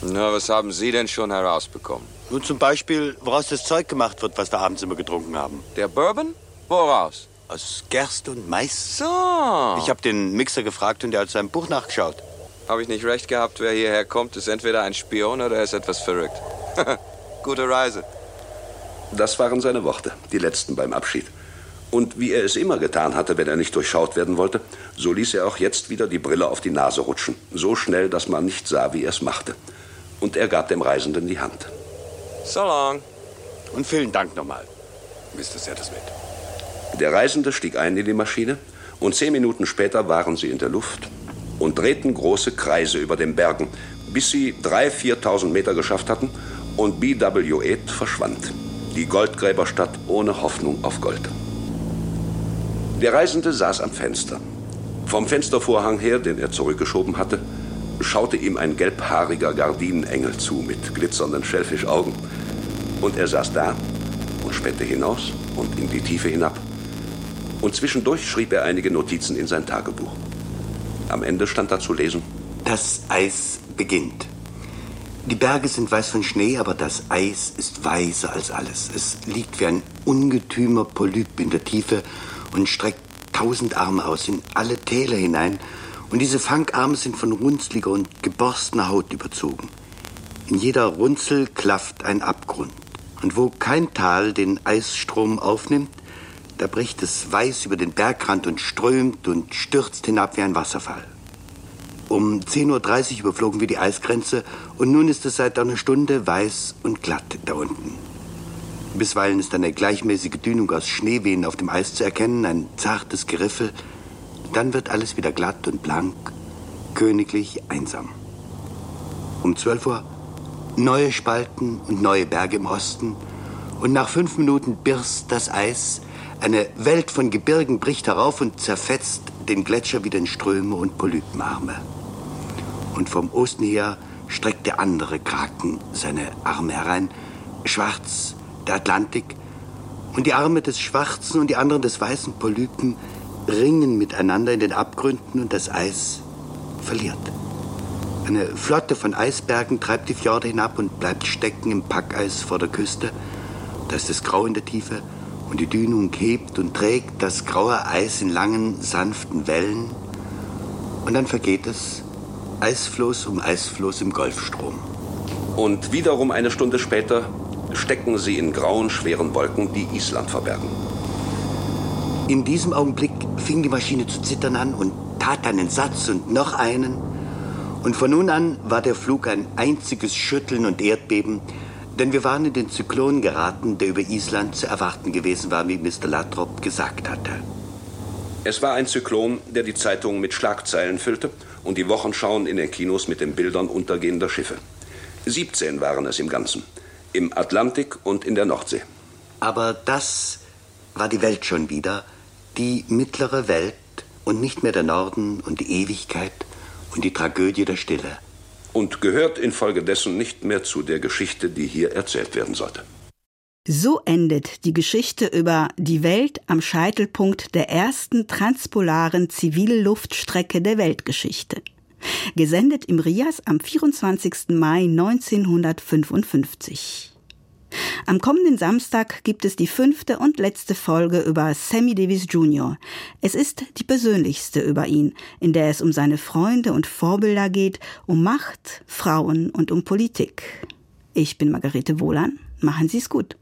[0.02, 2.06] Na, was haben Sie denn schon herausbekommen?
[2.28, 5.64] Nun zum Beispiel, woraus das Zeug gemacht wird, was wir abends immer getrunken haben.
[5.76, 6.34] Der Bourbon?
[6.68, 7.28] Woraus?
[7.48, 8.98] Aus Gerste und Mais.
[8.98, 9.06] So.
[9.78, 12.16] Ich habe den Mixer gefragt und er hat sein Buch nachgeschaut.
[12.68, 15.72] Habe ich nicht recht gehabt, wer hierher kommt, ist entweder ein Spion oder er ist
[15.72, 16.36] etwas verrückt.
[17.42, 18.04] Gute Reise.
[19.12, 21.24] Das waren seine Worte, die letzten beim Abschied.
[21.90, 24.60] Und wie er es immer getan hatte, wenn er nicht durchschaut werden wollte,
[25.00, 27.34] so ließ er auch jetzt wieder die Brille auf die Nase rutschen.
[27.52, 29.54] So schnell, dass man nicht sah, wie er es machte.
[30.20, 31.66] Und er gab dem Reisenden die Hand.
[32.44, 33.00] So long.
[33.72, 34.64] Und vielen Dank nochmal,
[35.36, 35.58] Mr.
[35.58, 36.00] Sattersmith.
[36.98, 38.58] Der Reisende stieg ein in die Maschine
[38.98, 41.08] und zehn Minuten später waren sie in der Luft
[41.58, 43.68] und drehten große Kreise über den Bergen,
[44.12, 46.30] bis sie 3.000, 4.000 Meter geschafft hatten
[46.76, 48.52] und BW-8 verschwand.
[48.96, 51.22] Die Goldgräberstadt ohne Hoffnung auf Gold.
[53.00, 54.40] Der Reisende saß am Fenster.
[55.10, 57.40] Vom Fenstervorhang her, den er zurückgeschoben hatte,
[57.98, 62.12] schaute ihm ein gelbhaariger Gardinenengel zu mit glitzernden Schellfischaugen.
[63.00, 63.74] Und er saß da
[64.44, 66.56] und spähte hinaus und in die Tiefe hinab.
[67.60, 70.12] Und zwischendurch schrieb er einige Notizen in sein Tagebuch.
[71.08, 72.22] Am Ende stand da zu lesen:
[72.64, 74.28] Das Eis beginnt.
[75.26, 78.88] Die Berge sind weiß von Schnee, aber das Eis ist weißer als alles.
[78.94, 82.04] Es liegt wie ein ungetümer Polyp in der Tiefe
[82.52, 83.09] und streckt
[83.40, 85.58] tausend Arme aus in alle Täler hinein.
[86.10, 89.70] Und diese Fangarme sind von runzliger und geborstener Haut überzogen.
[90.48, 92.72] In jeder Runzel klafft ein Abgrund.
[93.22, 95.88] Und wo kein Tal den Eisstrom aufnimmt,
[96.58, 101.06] da bricht es weiß über den Bergrand und strömt und stürzt hinab wie ein Wasserfall.
[102.10, 104.44] Um 10.30 Uhr überflogen wir die Eisgrenze
[104.76, 108.09] und nun ist es seit einer Stunde weiß und glatt da unten.
[108.94, 113.72] Bisweilen ist eine gleichmäßige Dünung aus Schneewehen auf dem Eis zu erkennen, ein zartes Geriffel.
[114.52, 116.14] Dann wird alles wieder glatt und blank,
[116.94, 118.08] königlich einsam.
[119.42, 120.04] Um 12 Uhr
[120.76, 123.16] neue Spalten und neue Berge im Osten.
[123.80, 126.00] Und nach fünf Minuten birst das Eis.
[126.40, 131.80] Eine Welt von Gebirgen bricht herauf und zerfetzt den Gletscher wieder in Ströme und Polypenarme.
[132.94, 137.10] Und vom Osten her streckt der andere Kraken seine Arme herein.
[137.64, 138.34] Schwarz,
[138.70, 139.24] der Atlantik.
[140.16, 142.96] Und die Arme des schwarzen und die anderen des weißen Polypen
[143.48, 146.20] ringen miteinander in den Abgründen und das Eis
[146.82, 147.18] verliert.
[148.26, 152.68] Eine Flotte von Eisbergen treibt die Fjorde hinab und bleibt stecken im Packeis vor der
[152.68, 153.10] Küste.
[153.88, 155.02] Da ist es grau in der Tiefe
[155.50, 159.90] und die Dünung hebt und trägt das graue Eis in langen, sanften Wellen.
[161.06, 162.02] Und dann vergeht es,
[162.60, 164.78] Eisfloß um Eisfloß im Golfstrom.
[165.56, 167.24] Und wiederum eine Stunde später
[167.74, 170.68] stecken sie in grauen, schweren Wolken, die Island verbergen.
[172.28, 176.54] In diesem Augenblick fing die Maschine zu zittern an und tat einen Satz und noch
[176.54, 176.96] einen.
[177.82, 181.40] Und von nun an war der Flug ein einziges Schütteln und Erdbeben,
[181.98, 185.78] denn wir waren in den Zyklon geraten, der über Island zu erwarten gewesen war, wie
[185.78, 186.06] Mr.
[186.06, 187.32] Lathrop gesagt hatte.
[188.42, 191.30] Es war ein Zyklon, der die Zeitungen mit Schlagzeilen füllte
[191.62, 194.54] und die Wochenschauen in den Kinos mit den Bildern untergehender Schiffe.
[195.26, 196.62] 17 waren es im Ganzen.
[197.12, 198.82] Im Atlantik und in der Nordsee.
[199.40, 200.40] Aber das
[200.94, 202.04] war die Welt schon wieder,
[202.56, 203.74] die mittlere Welt
[204.24, 206.32] und nicht mehr der Norden und die Ewigkeit
[206.94, 208.18] und die Tragödie der Stille.
[208.72, 212.84] Und gehört infolgedessen nicht mehr zu der Geschichte, die hier erzählt werden sollte.
[213.66, 221.62] So endet die Geschichte über die Welt am Scheitelpunkt der ersten transpolaren Zivilluftstrecke der Weltgeschichte.
[222.36, 224.48] Gesendet im Rias am 24.
[224.48, 227.10] Mai 1955.
[228.06, 232.76] Am kommenden Samstag gibt es die fünfte und letzte Folge über Sammy Davis Jr.
[233.20, 237.78] Es ist die persönlichste über ihn, in der es um seine Freunde und Vorbilder geht,
[238.06, 240.66] um Macht, Frauen und um Politik.
[241.14, 242.38] Ich bin Margarete Wohlan.
[242.60, 243.36] Machen Sie es gut.